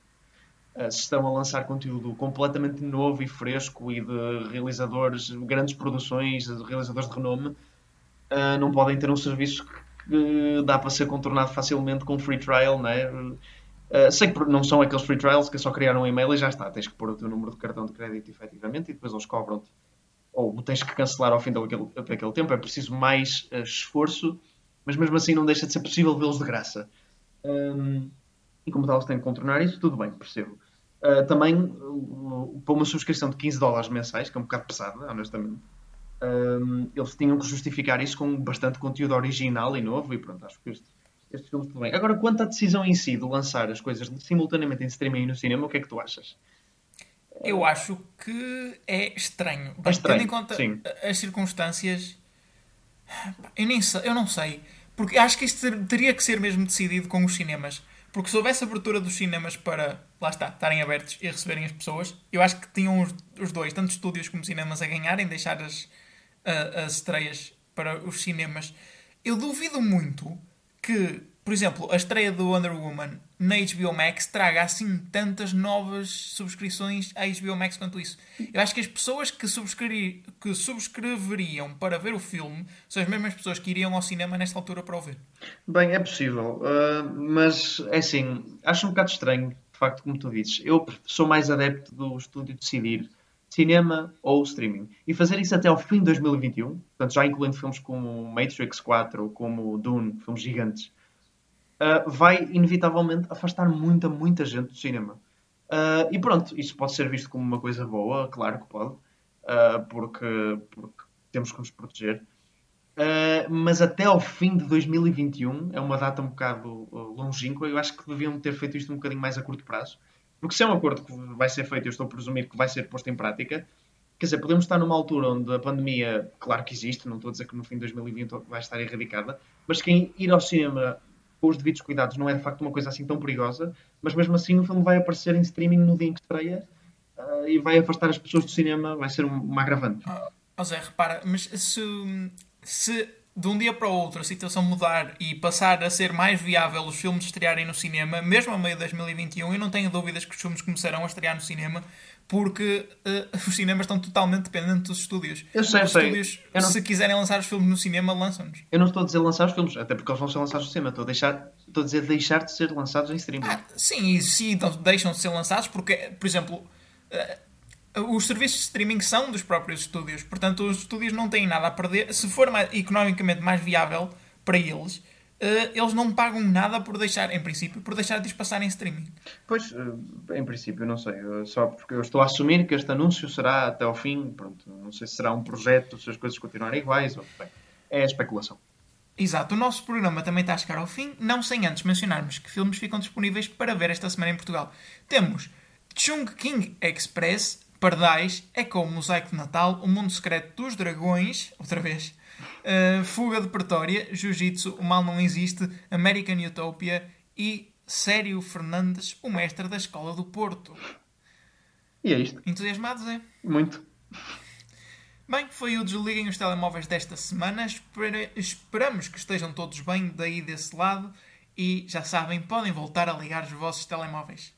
[0.74, 6.44] Uh, se estão a lançar conteúdo completamente novo e fresco e de realizadores, grandes produções,
[6.44, 7.56] de realizadores de renome,
[8.60, 9.72] não podem ter um serviço que,
[10.08, 13.10] que dá para ser contornado facilmente com free trial, não é?
[13.10, 16.48] Uh, sei que não são aqueles free trials que só criar um e-mail e já
[16.48, 16.70] está.
[16.70, 19.70] Tens que pôr o teu número de cartão de crédito efetivamente e depois eles cobram-te.
[20.32, 22.52] Ou tens que cancelar ao fim daquele, tempo.
[22.52, 24.38] É preciso mais uh, esforço,
[24.84, 26.88] mas mesmo assim não deixa de ser possível vê-los de graça.
[27.44, 28.10] Um,
[28.66, 30.58] e como tal, eles têm que contornar isso, tudo bem, percebo.
[31.02, 35.10] Uh, também, uh, para uma subscrição de 15 dólares mensais, que é um bocado pesada,
[35.10, 35.58] honestamente,
[36.22, 40.60] um, eles tinham que justificar isso com bastante conteúdo original e novo, e pronto, acho
[40.60, 40.86] que isto
[41.32, 41.94] estes filmes tudo bem.
[41.94, 45.34] Agora, quanto à decisão em si de lançar as coisas simultaneamente em streaming e no
[45.34, 46.36] cinema, o que é que tu achas?
[47.44, 49.74] Eu acho que é estranho.
[49.84, 50.80] É estranho, Tendo em conta sim.
[51.02, 52.18] as circunstâncias,
[53.54, 54.62] eu, nem sei, eu não sei.
[54.96, 57.82] Porque acho que isto teria que ser mesmo decidido com os cinemas.
[58.10, 62.16] Porque se houvesse abertura dos cinemas para, lá está, estarem abertos e receberem as pessoas,
[62.32, 65.88] eu acho que tinham os, os dois, tanto estúdios como cinemas, a ganharem, deixar as,
[66.44, 68.74] as estreias para os cinemas.
[69.24, 70.36] Eu duvido muito
[70.82, 76.08] que, por exemplo, a estreia do Wonder Woman na HBO Max traga assim tantas novas
[76.08, 78.18] subscrições à HBO Max quanto isso.
[78.52, 79.46] Eu acho que as pessoas que,
[80.40, 84.58] que subscreveriam para ver o filme são as mesmas pessoas que iriam ao cinema nesta
[84.58, 85.16] altura para o ver.
[85.66, 90.30] Bem, é possível, uh, mas é assim, acho um bocado estranho, de facto, como tu
[90.30, 90.60] dizes.
[90.64, 93.08] Eu sou mais adepto do estúdio decidir
[93.48, 94.88] cinema ou streaming.
[95.06, 99.24] E fazer isso até ao fim de 2021, portanto, já incluindo filmes como Matrix 4
[99.24, 100.92] ou como Dune, filmes gigantes,
[101.80, 105.14] uh, vai inevitavelmente afastar muita, muita gente do cinema.
[105.70, 109.84] Uh, e pronto, isso pode ser visto como uma coisa boa, claro que pode, uh,
[109.88, 112.22] porque, porque, temos que nos proteger.
[113.50, 117.68] mas até ao fim de 2021 é uma data um bocado longínqua.
[117.68, 119.98] Eu acho que deviam ter feito isto um bocadinho mais a curto prazo
[120.40, 122.68] porque se é um acordo que vai ser feito, eu estou a presumir que vai
[122.68, 123.66] ser posto em prática,
[124.18, 127.32] quer dizer, podemos estar numa altura onde a pandemia, claro que existe, não estou a
[127.32, 130.98] dizer que no fim de 2020 vai estar erradicada, mas quem ir ao cinema
[131.40, 134.34] com os devidos cuidados não é de facto uma coisa assim tão perigosa, mas mesmo
[134.34, 136.66] assim o filme vai aparecer em streaming no dia em que estreia
[137.16, 140.04] uh, e vai afastar as pessoas do cinema, vai ser um, uma agravante.
[140.56, 141.80] Oh, Zé, repara, mas se,
[142.62, 143.08] se
[143.38, 146.82] de um dia para o outro a situação mudar e passar a ser mais viável
[146.82, 150.34] os filmes estrearem no cinema, mesmo a meio de 2021, eu não tenho dúvidas que
[150.34, 151.84] os filmes começarão a estrear no cinema
[152.26, 155.44] porque uh, os cinemas estão totalmente dependentes dos estúdios.
[155.54, 156.02] Eu sei, os sei.
[156.02, 156.62] estúdios, não...
[156.62, 158.58] se quiserem lançar os filmes no cinema, lançam-nos.
[158.72, 160.72] Eu não estou a dizer lançar os filmes, até porque eles vão ser lançados no
[160.72, 160.88] cinema.
[160.90, 163.46] Estou a, deixar, estou a dizer deixar de ser lançados em streaming.
[163.46, 167.47] Ah, sim, e sim, então deixam de ser lançados porque, por exemplo, uh,
[167.96, 170.22] os serviços de streaming são dos próprios estúdios.
[170.22, 172.12] Portanto, os estúdios não têm nada a perder.
[172.12, 174.10] Se for mais, economicamente mais viável
[174.44, 175.02] para eles,
[175.40, 179.06] Uh, eles não pagam nada por deixar, em princípio, por deixar de passar em streaming.
[179.46, 181.14] Pois, uh, em princípio, não sei.
[181.46, 184.32] Só porque eu estou a assumir que este anúncio será até ao fim.
[184.32, 187.16] Pronto, não sei se será um projeto, se as coisas continuarem iguais.
[187.16, 187.46] Ou, bem,
[187.88, 188.58] é especulação.
[189.16, 192.50] Exato, o nosso programa também está a chegar ao fim, não sem antes mencionarmos que
[192.50, 194.72] filmes ficam disponíveis para ver esta semana em Portugal.
[195.08, 195.50] Temos
[195.96, 202.14] Chung King Express, Pardais, Echo Mosaico de Natal, O Mundo Secreto dos Dragões, outra vez,
[202.64, 209.30] uh, Fuga de Pretória, Jiu-Jitsu, O Mal Não Existe, American Utopia e Sério Fernandes, o
[209.30, 210.76] mestre da Escola do Porto.
[212.02, 212.42] E é isto.
[212.44, 213.20] Entusiasmados, é?
[213.42, 213.84] Muito.
[215.28, 217.66] Bem, foi o Desliguem os Telemóveis desta semana.
[218.34, 221.12] Esperamos que estejam todos bem daí desse lado.
[221.56, 224.54] E já sabem, podem voltar a ligar os vossos telemóveis.